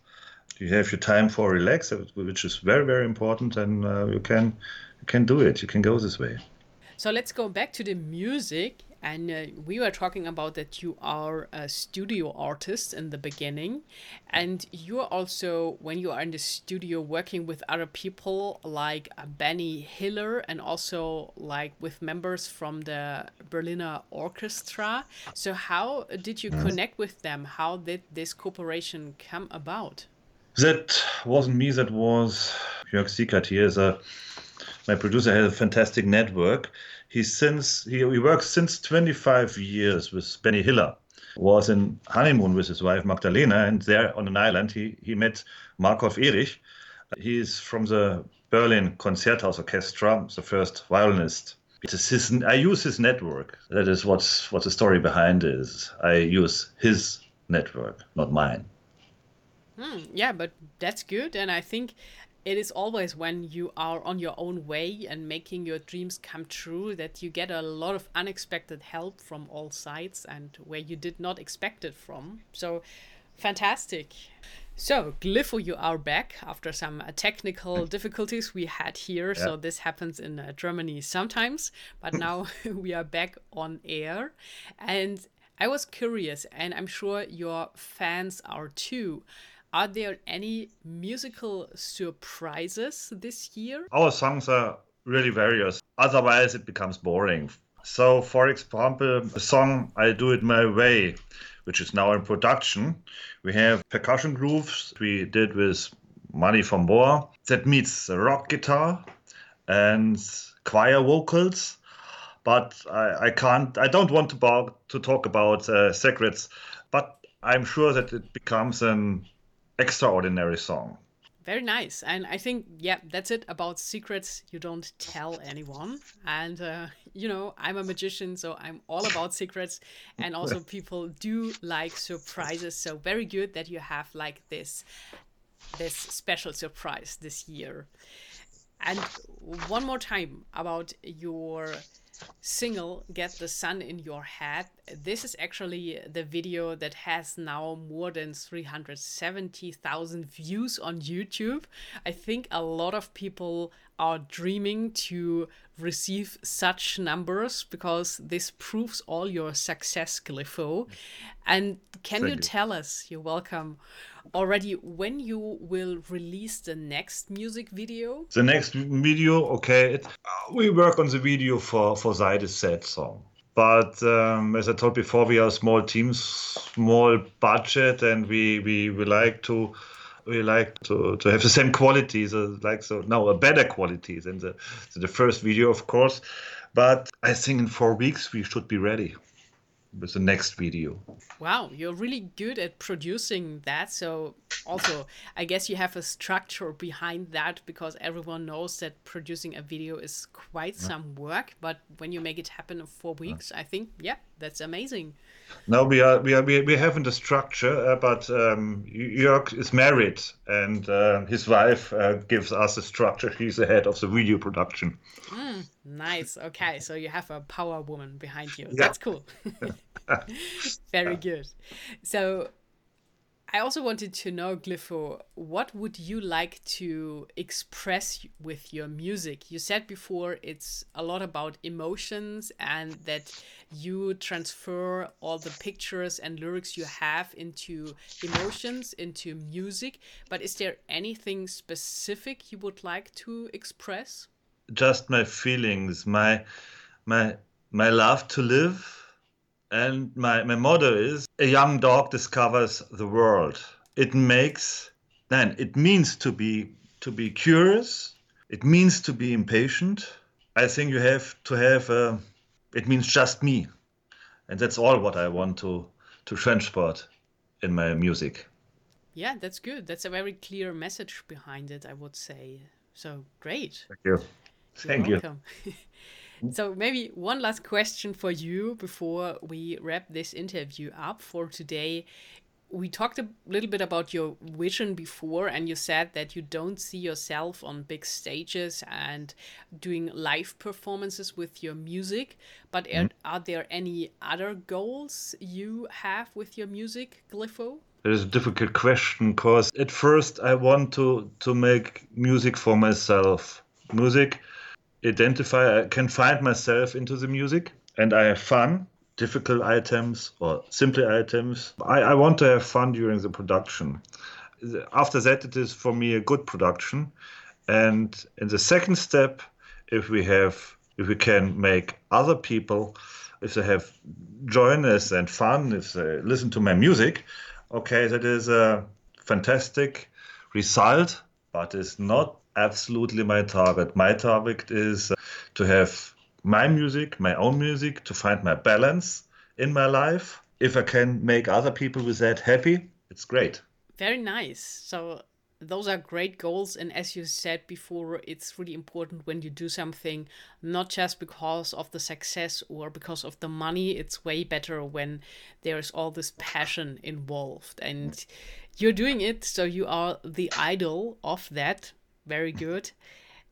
you 0.58 0.68
have 0.68 0.90
your 0.90 0.98
time 0.98 1.28
for 1.28 1.50
relax, 1.50 1.92
which 2.14 2.44
is 2.44 2.56
very 2.56 2.84
very 2.84 3.04
important, 3.04 3.56
and 3.56 3.84
uh, 3.84 4.06
you 4.06 4.20
can 4.20 4.56
you 5.00 5.06
can 5.06 5.24
do 5.24 5.40
it. 5.40 5.62
You 5.62 5.68
can 5.68 5.82
go 5.82 5.98
this 5.98 6.18
way. 6.18 6.38
So 6.96 7.10
let's 7.10 7.32
go 7.32 7.48
back 7.48 7.72
to 7.74 7.84
the 7.84 7.94
music. 7.94 8.82
And 9.02 9.30
uh, 9.30 9.46
we 9.64 9.78
were 9.78 9.90
talking 9.90 10.26
about 10.26 10.54
that 10.54 10.82
you 10.82 10.96
are 11.00 11.48
a 11.52 11.68
studio 11.68 12.32
artist 12.32 12.94
in 12.94 13.10
the 13.10 13.18
beginning. 13.18 13.82
And 14.30 14.66
you're 14.72 15.04
also, 15.04 15.76
when 15.80 15.98
you 15.98 16.10
are 16.10 16.20
in 16.22 16.30
the 16.30 16.38
studio, 16.38 17.00
working 17.00 17.46
with 17.46 17.62
other 17.68 17.86
people 17.86 18.58
like 18.64 19.08
uh, 19.16 19.26
Benny 19.26 19.80
Hiller 19.80 20.38
and 20.48 20.60
also 20.60 21.32
like 21.36 21.74
with 21.78 22.00
members 22.00 22.48
from 22.48 22.80
the 22.80 23.26
Berliner 23.50 24.00
Orchestra. 24.10 25.04
So, 25.34 25.52
how 25.52 26.06
did 26.22 26.42
you 26.42 26.50
mm-hmm. 26.50 26.66
connect 26.66 26.98
with 26.98 27.22
them? 27.22 27.44
How 27.44 27.76
did 27.76 28.02
this 28.12 28.32
cooperation 28.32 29.14
come 29.18 29.46
about? 29.50 30.06
That 30.56 31.00
wasn't 31.26 31.56
me, 31.56 31.70
that 31.72 31.90
was 31.90 32.56
Jörg 32.92 33.04
Siekert. 33.04 33.46
He 33.46 33.58
is 33.58 33.76
a 33.76 34.00
my 34.88 34.94
producer 34.94 35.34
has 35.34 35.52
a 35.52 35.56
fantastic 35.56 36.06
network. 36.06 36.70
He 37.08 37.22
since 37.22 37.84
he, 37.84 37.98
he 37.98 38.18
works 38.18 38.46
since 38.46 38.78
25 38.80 39.58
years 39.58 40.12
with 40.12 40.36
Benny 40.42 40.62
Hiller. 40.62 40.96
Was 41.36 41.68
in 41.68 42.00
honeymoon 42.08 42.54
with 42.54 42.68
his 42.68 42.82
wife 42.82 43.04
Magdalena, 43.04 43.66
and 43.66 43.82
there 43.82 44.16
on 44.16 44.26
an 44.26 44.36
island 44.36 44.72
he, 44.72 44.96
he 45.02 45.14
met 45.14 45.44
Markov 45.78 46.18
Erich. 46.18 46.60
He 47.18 47.38
is 47.38 47.58
from 47.58 47.84
the 47.84 48.24
Berlin 48.50 48.96
Konzerthaus 48.96 49.58
Orchestra, 49.58 50.26
the 50.34 50.42
first 50.42 50.86
violinist. 50.88 51.56
His, 51.82 52.42
I 52.46 52.54
use 52.54 52.82
his 52.82 52.98
network. 52.98 53.58
That 53.70 53.86
is 53.86 54.04
what's 54.04 54.50
what 54.50 54.64
the 54.64 54.70
story 54.70 54.98
behind 54.98 55.44
is. 55.44 55.92
I 56.02 56.14
use 56.14 56.72
his 56.80 57.20
network, 57.48 58.02
not 58.14 58.32
mine. 58.32 58.64
Hmm, 59.78 59.98
yeah, 60.14 60.32
but 60.32 60.52
that's 60.78 61.02
good, 61.02 61.36
and 61.36 61.50
I 61.50 61.60
think 61.60 61.94
it 62.46 62.56
is 62.56 62.70
always 62.70 63.16
when 63.16 63.42
you 63.42 63.72
are 63.76 64.00
on 64.04 64.20
your 64.20 64.34
own 64.38 64.68
way 64.68 65.04
and 65.10 65.28
making 65.28 65.66
your 65.66 65.80
dreams 65.80 66.16
come 66.16 66.44
true 66.44 66.94
that 66.94 67.20
you 67.20 67.28
get 67.28 67.50
a 67.50 67.60
lot 67.60 67.96
of 67.96 68.08
unexpected 68.14 68.84
help 68.84 69.20
from 69.20 69.48
all 69.50 69.72
sides 69.72 70.24
and 70.26 70.56
where 70.62 70.78
you 70.78 70.94
did 70.94 71.18
not 71.18 71.40
expect 71.40 71.84
it 71.84 71.92
from. 71.92 72.38
So 72.52 72.82
fantastic. 73.36 74.14
So, 74.76 75.14
Glypho, 75.20 75.64
you 75.64 75.74
are 75.74 75.98
back 75.98 76.36
after 76.40 76.70
some 76.70 77.00
uh, 77.00 77.10
technical 77.16 77.84
difficulties 77.96 78.54
we 78.54 78.66
had 78.66 78.96
here. 78.96 79.34
Yeah. 79.36 79.44
So, 79.44 79.56
this 79.56 79.78
happens 79.78 80.20
in 80.20 80.38
uh, 80.38 80.52
Germany 80.52 81.00
sometimes, 81.00 81.72
but 82.00 82.14
now 82.26 82.46
we 82.64 82.94
are 82.94 83.02
back 83.02 83.38
on 83.52 83.80
air. 83.84 84.34
And 84.78 85.18
I 85.58 85.66
was 85.66 85.84
curious, 85.84 86.44
and 86.52 86.74
I'm 86.74 86.86
sure 86.86 87.24
your 87.24 87.70
fans 87.74 88.40
are 88.44 88.68
too. 88.68 89.24
Are 89.72 89.88
there 89.88 90.18
any 90.26 90.70
musical 90.84 91.68
surprises 91.74 93.12
this 93.14 93.56
year? 93.56 93.86
Our 93.92 94.10
songs 94.10 94.48
are 94.48 94.78
really 95.04 95.30
various. 95.30 95.82
Otherwise, 95.98 96.54
it 96.54 96.66
becomes 96.66 96.98
boring. 96.98 97.50
So, 97.84 98.20
for 98.20 98.48
example, 98.48 99.20
the 99.20 99.40
song 99.40 99.92
I 99.96 100.12
Do 100.12 100.32
It 100.32 100.42
My 100.42 100.66
Way, 100.66 101.14
which 101.64 101.80
is 101.80 101.94
now 101.94 102.12
in 102.12 102.22
production, 102.22 102.96
we 103.42 103.52
have 103.52 103.88
percussion 103.88 104.34
grooves 104.34 104.92
we 104.98 105.24
did 105.24 105.54
with 105.54 105.88
Money 106.32 106.62
from 106.62 106.86
Bohr 106.86 107.28
that 107.46 107.66
meets 107.66 108.08
rock 108.08 108.48
guitar 108.48 109.04
and 109.68 110.18
choir 110.64 111.00
vocals. 111.00 111.76
But 112.44 112.80
I, 112.90 113.26
I 113.26 113.30
can't, 113.30 113.76
I 113.78 113.88
don't 113.88 114.10
want 114.10 114.30
to, 114.30 114.74
to 114.88 114.98
talk 115.00 115.26
about 115.26 115.68
uh, 115.68 115.92
secrets, 115.92 116.48
but 116.90 117.18
I'm 117.42 117.64
sure 117.64 117.92
that 117.92 118.12
it 118.12 118.32
becomes 118.32 118.82
an 118.82 119.26
extraordinary 119.78 120.58
song. 120.58 120.98
Very 121.46 121.62
nice. 121.62 122.02
And 122.02 122.26
I 122.26 122.38
think, 122.38 122.66
yeah, 122.78 122.98
that's 123.12 123.30
it 123.30 123.44
about 123.46 123.78
secrets 123.78 124.42
you 124.50 124.58
don't 124.58 124.92
tell 124.98 125.38
anyone. 125.44 126.00
And, 126.26 126.60
uh, 126.60 126.86
you 127.14 127.28
know, 127.28 127.54
I'm 127.56 127.76
a 127.76 127.84
magician, 127.84 128.36
so 128.36 128.56
I'm 128.58 128.80
all 128.88 129.06
about 129.06 129.32
secrets. 129.32 129.78
And 130.18 130.34
also, 130.34 130.58
people 130.76 131.08
do 131.20 131.54
like 131.62 131.92
surprises. 131.96 132.74
So, 132.74 132.96
very 132.96 133.24
good 133.24 133.54
that 133.54 133.70
you 133.70 133.78
have 133.78 134.08
like 134.12 134.42
this 134.48 134.84
this 135.78 135.94
special 135.94 136.52
surprise 136.52 137.16
this 137.20 137.48
year. 137.48 137.86
And 138.80 138.98
one 139.68 139.84
more 139.84 139.98
time 139.98 140.44
about 140.52 140.92
your 141.02 141.74
single 142.40 143.04
Get 143.12 143.32
the 143.32 143.48
Sun 143.48 143.82
in 143.82 143.98
Your 143.98 144.22
Head. 144.22 144.66
This 145.02 145.24
is 145.24 145.34
actually 145.38 146.00
the 146.10 146.22
video 146.22 146.74
that 146.74 146.94
has 146.94 147.36
now 147.36 147.78
more 147.88 148.10
than 148.10 148.34
370,000 148.34 150.26
views 150.26 150.78
on 150.78 151.00
YouTube. 151.00 151.64
I 152.04 152.12
think 152.12 152.48
a 152.50 152.62
lot 152.62 152.94
of 152.94 153.12
people 153.14 153.72
are 153.98 154.18
dreaming 154.18 154.92
to 154.92 155.48
receive 155.78 156.38
such 156.42 156.98
numbers 156.98 157.64
because 157.64 158.18
this 158.18 158.52
proves 158.58 159.00
all 159.06 159.28
your 159.28 159.54
success, 159.54 160.20
Glypho. 160.20 160.88
And 161.46 161.78
can 162.02 162.20
Thank 162.20 162.30
you, 162.30 162.34
you 162.36 162.40
tell 162.40 162.72
us, 162.72 163.06
you're 163.08 163.20
welcome, 163.20 163.78
already 164.34 164.72
when 164.72 165.20
you 165.20 165.58
will 165.60 165.98
release 166.08 166.60
the 166.60 166.74
next 166.74 167.30
music 167.30 167.70
video? 167.70 168.26
The 168.34 168.42
next 168.42 168.74
video, 168.74 169.44
okay. 169.56 169.94
It, 169.94 170.06
uh, 170.06 170.52
we 170.52 170.70
work 170.70 170.98
on 170.98 171.08
the 171.08 171.18
video 171.18 171.58
for, 171.58 171.96
for 171.96 172.05
Seide 172.14 172.48
Sad 172.48 172.84
song. 172.84 173.22
But 173.54 174.02
um, 174.02 174.54
as 174.54 174.68
I 174.68 174.74
told 174.74 174.94
before, 174.94 175.24
we 175.24 175.38
are 175.38 175.50
small 175.50 175.82
teams, 175.82 176.20
small 176.20 177.18
budget, 177.40 178.02
and 178.02 178.26
we, 178.26 178.58
we, 178.60 178.90
we 178.90 179.04
like 179.04 179.42
to 179.44 179.74
we 180.26 180.42
like 180.42 180.78
to, 180.80 181.16
to 181.18 181.28
have 181.30 181.42
the 181.42 181.48
same 181.48 181.72
qualities, 181.72 182.34
uh, 182.34 182.56
like 182.62 182.82
so 182.82 183.00
now 183.06 183.28
a 183.28 183.38
better 183.38 183.64
quality 183.64 184.18
than 184.18 184.38
the, 184.38 184.54
the 184.96 185.08
first 185.08 185.40
video, 185.40 185.70
of 185.70 185.86
course. 185.86 186.20
But 186.74 187.08
I 187.22 187.32
think 187.32 187.60
in 187.60 187.68
four 187.68 187.94
weeks 187.94 188.32
we 188.32 188.42
should 188.42 188.68
be 188.68 188.76
ready 188.76 189.14
with 189.98 190.12
the 190.12 190.20
next 190.20 190.54
video. 190.54 191.00
Wow, 191.38 191.70
you're 191.72 191.94
really 191.94 192.28
good 192.36 192.58
at 192.58 192.78
producing 192.78 193.62
that. 193.64 193.92
So 193.92 194.34
also, 194.66 195.06
I 195.36 195.44
guess 195.44 195.68
you 195.68 195.76
have 195.76 195.96
a 195.96 196.02
structure 196.02 196.72
behind 196.72 197.32
that 197.32 197.60
because 197.66 197.96
everyone 198.00 198.46
knows 198.46 198.78
that 198.80 199.02
producing 199.04 199.56
a 199.56 199.62
video 199.62 199.96
is 199.96 200.26
quite 200.32 200.74
yeah. 200.74 200.88
some 200.88 201.14
work. 201.14 201.54
But 201.60 201.80
when 201.98 202.12
you 202.12 202.20
make 202.20 202.38
it 202.38 202.48
happen 202.48 202.80
in 202.80 202.86
four 202.86 203.14
weeks, 203.14 203.52
yeah. 203.52 203.60
I 203.60 203.62
think 203.64 203.90
yeah, 204.00 204.16
that's 204.38 204.60
amazing. 204.60 205.14
No, 205.68 205.84
we 205.84 206.00
are 206.00 206.18
we 206.20 206.34
are 206.34 206.42
we, 206.42 206.60
we 206.62 206.76
haven't 206.76 207.06
a 207.06 207.12
structure, 207.12 207.90
uh, 207.90 207.96
but 207.96 208.28
um, 208.30 208.84
Jörg 208.88 209.56
is 209.56 209.72
married, 209.72 210.20
and 210.46 210.88
uh, 210.88 211.24
his 211.26 211.46
wife 211.46 211.92
uh, 211.92 212.14
gives 212.14 212.52
us 212.52 212.76
a 212.76 212.82
structure. 212.82 213.30
He's 213.30 213.56
the 213.56 213.66
head 213.66 213.86
of 213.86 214.00
the 214.00 214.08
video 214.08 214.38
production. 214.38 214.98
Mm, 215.28 215.64
nice. 215.84 216.36
Okay, 216.36 216.80
so 216.80 216.94
you 216.94 217.08
have 217.08 217.30
a 217.30 217.40
power 217.40 217.80
woman 217.80 218.18
behind 218.18 218.56
you. 218.58 218.66
Yeah. 218.70 218.74
That's 218.76 218.98
cool. 218.98 219.24
Very 220.92 221.16
good. 221.16 221.46
So 222.02 222.50
I 223.52 223.60
also 223.60 223.80
wanted 223.82 224.12
to 224.14 224.32
know, 224.32 224.56
Glypho, 224.56 225.20
what 225.34 225.74
would 225.74 225.98
you 225.98 226.20
like 226.20 226.62
to 226.64 227.28
express 227.36 228.26
with 228.42 228.74
your 228.74 228.88
music? 228.88 229.50
You 229.50 229.60
said 229.60 229.86
before 229.86 230.38
it's 230.42 230.84
a 230.96 231.02
lot 231.02 231.22
about 231.22 231.56
emotions 231.62 232.50
and 232.58 232.92
that 233.04 233.32
you 233.72 234.14
transfer 234.14 235.08
all 235.20 235.38
the 235.38 235.56
pictures 235.60 236.18
and 236.18 236.40
lyrics 236.40 236.76
you 236.76 236.84
have 236.84 237.34
into 237.36 237.94
emotions, 238.22 238.94
into 238.94 239.36
music. 239.36 240.00
But 240.28 240.42
is 240.42 240.56
there 240.56 240.76
anything 240.88 241.46
specific 241.46 242.50
you 242.50 242.58
would 242.58 242.82
like 242.82 243.14
to 243.14 243.48
express? 243.54 244.26
Just 244.72 245.08
my 245.08 245.22
feelings, 245.22 246.04
my 246.04 246.44
my 247.04 247.36
my 247.70 247.90
love 247.90 248.26
to 248.28 248.42
live 248.42 249.05
and 249.70 250.16
my, 250.16 250.42
my 250.44 250.54
motto 250.54 250.94
is 250.94 251.26
a 251.38 251.46
young 251.46 251.78
dog 251.78 252.10
discovers 252.10 252.82
the 252.90 253.06
world. 253.06 253.64
It 253.96 254.14
makes 254.14 254.90
then 255.28 255.56
it 255.58 255.76
means 255.76 256.16
to 256.16 256.32
be 256.32 256.72
to 257.00 257.10
be 257.10 257.30
curious. 257.30 258.14
It 258.48 258.64
means 258.64 259.00
to 259.02 259.12
be 259.12 259.32
impatient. 259.32 260.12
I 260.54 260.68
think 260.68 260.90
you 260.90 261.00
have 261.00 261.34
to 261.44 261.54
have 261.54 261.90
a, 261.90 262.18
it 262.74 262.86
means 262.86 263.06
just 263.06 263.42
me. 263.42 263.66
And 264.48 264.58
that's 264.58 264.78
all 264.78 264.98
what 265.00 265.16
I 265.16 265.28
want 265.28 265.58
to 265.58 265.86
to 266.26 266.36
transport 266.36 267.08
in 267.62 267.74
my 267.74 267.94
music. 267.94 268.46
Yeah, 269.14 269.36
that's 269.40 269.60
good. 269.60 269.86
That's 269.86 270.04
a 270.04 270.10
very 270.10 270.34
clear 270.34 270.72
message 270.72 271.24
behind 271.26 271.70
it, 271.70 271.86
I 271.86 271.94
would 271.94 272.14
say. 272.14 272.60
So 272.94 273.24
great. 273.40 273.86
Thank 273.88 274.00
you. 274.04 274.20
Thank 274.74 275.08
You're 275.08 275.20
you. 275.64 275.72
So 276.52 276.74
maybe 276.74 277.10
one 277.14 277.40
last 277.40 277.64
question 277.64 278.12
for 278.12 278.30
you 278.30 278.74
before 278.76 279.38
we 279.42 279.78
wrap 279.80 280.06
this 280.10 280.34
interview 280.34 280.90
up 280.98 281.22
for 281.22 281.46
today. 281.46 282.04
We 282.68 282.88
talked 282.88 283.18
a 283.20 283.28
little 283.46 283.70
bit 283.70 283.80
about 283.80 284.12
your 284.12 284.36
vision 284.42 284.94
before, 284.94 285.46
and 285.46 285.68
you 285.68 285.76
said 285.76 286.10
that 286.14 286.34
you 286.34 286.42
don't 286.42 286.80
see 286.80 286.98
yourself 286.98 287.62
on 287.62 287.84
big 287.84 288.04
stages 288.04 288.82
and 288.88 289.32
doing 289.80 290.10
live 290.12 290.58
performances 290.58 291.36
with 291.36 291.62
your 291.62 291.76
music. 291.76 292.36
But 292.72 292.88
mm. 292.88 293.04
are, 293.24 293.36
are 293.36 293.40
there 293.40 293.66
any 293.70 294.10
other 294.20 294.54
goals 294.54 295.36
you 295.38 295.86
have 295.90 296.28
with 296.34 296.58
your 296.58 296.66
music, 296.66 297.22
Glypho? 297.32 297.78
It 298.04 298.12
is 298.12 298.24
a 298.24 298.26
difficult 298.26 298.72
question 298.72 299.32
because 299.32 299.70
at 299.78 299.90
first 299.90 300.40
I 300.40 300.54
want 300.54 300.92
to 300.94 301.30
to 301.40 301.54
make 301.54 302.06
music 302.16 302.56
for 302.56 302.76
myself. 302.76 303.62
Music 303.92 304.40
identify, 305.04 305.80
I 305.80 305.88
can 305.88 306.08
find 306.08 306.42
myself 306.42 306.94
into 306.94 307.16
the 307.16 307.28
music 307.28 307.72
and 307.96 308.12
I 308.12 308.24
have 308.24 308.40
fun. 308.40 308.86
Difficult 309.16 309.62
items 309.62 310.32
or 310.40 310.62
simple 310.68 311.08
items. 311.08 311.72
I, 311.82 312.00
I 312.00 312.14
want 312.14 312.36
to 312.38 312.44
have 312.44 312.62
fun 312.62 312.92
during 312.92 313.20
the 313.20 313.30
production. 313.30 314.02
After 314.92 315.20
that, 315.20 315.44
it 315.44 315.56
is 315.56 315.72
for 315.72 315.94
me 315.94 316.14
a 316.14 316.20
good 316.20 316.46
production. 316.46 317.12
And 317.66 318.14
in 318.36 318.48
the 318.48 318.58
second 318.58 318.96
step, 318.96 319.40
if 319.88 320.10
we 320.10 320.22
have, 320.24 320.76
if 320.98 321.08
we 321.08 321.14
can 321.14 321.58
make 321.58 321.94
other 322.10 322.34
people, 322.34 322.96
if 323.40 323.54
they 323.54 323.62
have 323.62 323.90
joyness 324.44 325.12
and 325.12 325.30
fun, 325.30 325.72
if 325.72 325.94
they 325.94 326.20
listen 326.20 326.50
to 326.50 326.60
my 326.60 326.74
music, 326.74 327.24
okay, 327.72 328.08
that 328.08 328.24
is 328.24 328.48
a 328.48 328.84
fantastic 329.18 330.10
result, 330.52 331.22
but 331.52 331.74
it's 331.74 331.98
not 331.98 332.36
absolutely 332.56 333.22
my 333.22 333.42
target. 333.42 333.94
My 333.94 334.14
target 334.14 334.70
is 334.70 335.10
uh, 335.10 335.14
to 335.54 335.64
have 335.64 336.14
my 336.42 336.68
music, 336.68 337.20
my 337.20 337.34
own 337.34 337.58
music, 337.58 338.04
to 338.04 338.14
find 338.14 338.42
my 338.42 338.54
balance 338.54 339.24
in 339.58 339.72
my 339.72 339.86
life. 339.86 340.42
If 340.58 340.76
I 340.76 340.82
can 340.82 341.24
make 341.24 341.48
other 341.48 341.70
people 341.70 342.02
with 342.02 342.18
that 342.18 342.40
happy, 342.40 342.88
it's 343.10 343.24
great. 343.24 343.62
Very 343.98 344.18
nice. 344.18 344.60
So 344.60 345.22
those 345.60 345.88
are 345.88 345.96
great 345.96 346.38
goals 346.38 346.76
and 346.76 346.92
as 346.92 347.16
you 347.16 347.24
said 347.24 347.66
before 347.66 348.20
it's 348.26 348.58
really 348.58 348.74
important 348.74 349.26
when 349.26 349.40
you 349.40 349.48
do 349.48 349.68
something 349.70 350.28
not 350.60 350.90
just 350.90 351.18
because 351.18 351.72
of 351.72 351.90
the 351.92 352.00
success 352.00 352.62
or 352.68 352.90
because 352.90 353.24
of 353.24 353.40
the 353.40 353.48
money 353.48 353.92
it's 353.92 354.22
way 354.22 354.44
better 354.44 354.84
when 354.84 355.20
there's 355.62 355.90
all 355.92 356.10
this 356.10 356.32
passion 356.36 356.98
involved 357.02 357.80
and 357.80 358.26
you're 358.76 358.92
doing 358.92 359.22
it 359.22 359.44
so 359.44 359.64
you 359.64 359.86
are 359.86 360.18
the 360.22 360.52
idol 360.58 361.16
of 361.24 361.48
that 361.50 361.92
very 362.26 362.52
good 362.52 362.90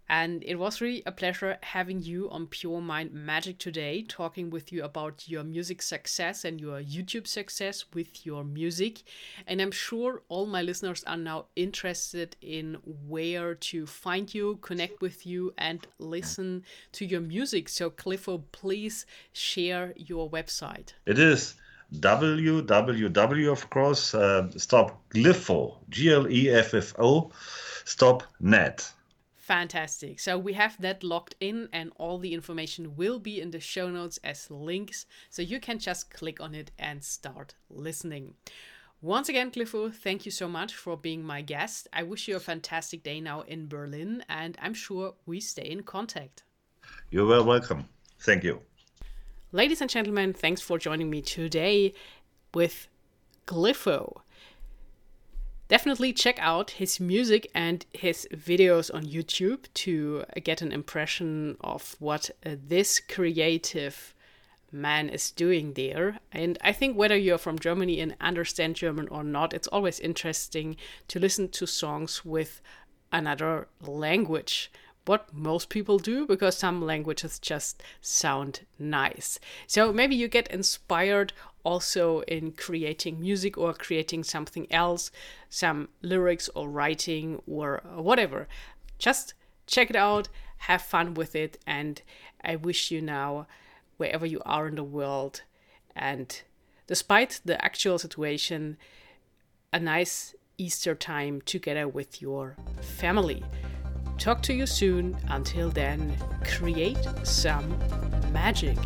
and 0.09 0.43
it 0.45 0.57
was 0.57 0.81
really 0.81 1.03
a 1.07 1.13
pleasure 1.13 1.57
having 1.63 2.03
you 2.03 2.29
on 2.31 2.47
Pure 2.47 2.83
Mind 2.83 3.13
Magic 3.13 3.59
today, 3.59 4.03
talking 4.03 4.51
with 4.51 4.71
you 4.71 4.85
about 4.85 5.29
your 5.29 5.43
music 5.45 5.81
success 5.81 6.45
and 6.45 6.61
your 6.61 6.83
YouTube 6.83 7.27
success 7.27 7.87
with 7.95 8.27
your 8.27 8.45
music. 8.45 9.03
And 9.47 9.63
I'm 9.63 9.71
sure 9.71 10.23
all 10.29 10.45
my 10.45 10.61
listeners 10.61 11.05
are 11.05 11.17
now 11.17 11.47
interested 11.57 12.37
in 12.43 12.77
where 13.09 13.55
to 13.55 13.87
find 13.87 14.33
you, 14.33 14.59
connect 14.61 15.01
with 15.01 15.25
you, 15.25 15.55
and 15.57 15.87
listen 15.99 16.65
to 16.93 17.07
your 17.07 17.23
music. 17.23 17.71
So, 17.71 17.89
Gleffo, 17.89 18.43
please 18.53 19.07
share 19.33 19.95
your 19.97 20.29
website. 20.29 20.93
It 21.07 21.19
is 21.19 21.55
www, 21.95 23.53
of 23.53 23.71
course, 23.71 24.15
uh, 24.15 24.51
stop 24.57 25.09
Gleffo, 25.11 25.77
G 25.89 26.13
L 26.13 26.29
E 26.31 26.51
F 26.51 26.75
F 26.75 26.95
O, 26.99 27.31
stop 27.85 28.23
net. 28.41 28.93
Fantastic. 29.37 30.21
So 30.21 30.39
we 30.39 30.55
have 30.55 30.81
that 30.81 31.05
locked 31.05 31.35
in, 31.39 31.69
and 31.71 31.93
all 31.97 32.19
the 32.19 32.33
information 32.33 32.97
will 32.97 33.19
be 33.19 33.41
in 33.41 33.51
the 33.51 33.61
show 33.61 33.91
notes 33.91 34.19
as 34.25 34.51
links. 34.51 35.05
So 35.29 35.43
you 35.43 35.61
can 35.61 35.79
just 35.79 36.11
click 36.11 36.41
on 36.41 36.55
it 36.55 36.71
and 36.79 37.05
start 37.05 37.55
listening. 37.69 38.35
Once 39.03 39.29
again, 39.29 39.51
Gleffo, 39.51 39.95
thank 39.95 40.25
you 40.25 40.31
so 40.31 40.49
much 40.49 40.75
for 40.75 40.97
being 40.97 41.23
my 41.23 41.43
guest. 41.43 41.89
I 41.93 42.05
wish 42.05 42.27
you 42.27 42.37
a 42.37 42.41
fantastic 42.41 43.03
day 43.03 43.21
now 43.21 43.43
in 43.43 43.69
Berlin, 43.69 44.25
and 44.31 44.57
I'm 44.63 44.73
sure 44.73 45.13
we 45.27 45.41
stay 45.41 45.69
in 45.71 45.83
contact. 45.83 46.43
You're 47.11 47.27
well 47.27 47.45
welcome. 47.45 47.85
Thank 48.21 48.45
you. 48.45 48.63
Ladies 49.53 49.83
and 49.83 49.91
gentlemen, 49.91 50.33
thanks 50.33 50.63
for 50.63 50.79
joining 50.79 51.11
me 51.11 51.21
today 51.21 51.93
with 52.55 52.89
Gleffo 53.47 54.23
definitely 55.69 56.13
check 56.13 56.39
out 56.39 56.73
his 56.73 57.01
music 57.01 57.51
and 57.55 57.87
his 57.93 58.29
videos 58.33 58.93
on 58.95 59.05
YouTube 59.05 59.67
to 59.75 60.25
get 60.43 60.63
an 60.63 60.73
impression 60.73 61.57
of 61.61 61.97
what 61.99 62.31
uh, 62.45 62.57
this 62.67 63.01
creative 63.01 64.15
man 64.75 65.09
is 65.09 65.31
doing 65.31 65.73
there. 65.75 66.19
And 66.33 66.59
I 66.61 66.73
think 66.73 66.97
whether 66.97 67.17
you're 67.17 67.39
from 67.39 67.59
Germany 67.59 68.01
and 68.01 68.17
understand 68.21 68.77
German 68.77 69.09
or 69.09 69.23
not, 69.23 69.55
it's 69.55 69.69
always 69.69 70.01
interesting 70.01 70.77
to 71.09 71.21
listen 71.21 71.49
to 71.51 71.67
songs 71.67 72.25
with 72.25 72.61
another 73.13 73.69
language. 73.81 74.71
What 75.07 75.33
most 75.33 75.69
people 75.69 75.99
do 75.99 76.27
because 76.27 76.57
some 76.57 76.83
languages 76.83 77.39
just 77.39 77.83
sound 78.01 78.61
nice. 78.79 79.39
So 79.67 79.93
maybe 79.93 80.17
you 80.17 80.29
get 80.29 80.49
inspired 80.49 81.33
also 81.65 82.21
in 82.23 82.53
creating 82.53 83.21
music 83.21 83.59
or 83.59 83.73
creating 83.73 84.23
something 84.23 84.71
else, 84.71 85.11
some 85.49 85.89
lyrics 86.03 86.49
or 86.55 86.69
writing 86.69 87.43
or 87.47 87.83
whatever. 87.97 88.47
Just 88.99 89.35
check 89.67 89.91
it 89.91 89.97
out, 89.97 90.29
have 90.59 90.83
fun 90.83 91.15
with 91.15 91.35
it, 91.35 91.59
and 91.67 92.01
I 92.45 92.57
wish 92.57 92.91
you 92.91 93.01
now, 93.01 93.47
wherever 93.97 94.27
you 94.27 94.41
are 94.45 94.69
in 94.69 94.77
the 94.77 94.85
world, 94.85 95.43
and 95.97 96.43
despite 96.87 97.41
the 97.45 97.63
actual 97.65 97.99
situation, 97.99 98.77
a 99.73 99.81
nice 99.81 100.35
Easter 100.59 100.95
time 100.95 101.41
together 101.41 101.89
with 101.89 102.23
your 102.23 102.57
family. 102.81 103.43
Talk 104.19 104.43
to 104.43 104.55
you 104.55 104.67
soon. 104.67 105.17
Until 105.29 105.71
then, 105.71 106.17
create 106.45 106.99
some 107.25 107.77
magic. 108.33 108.79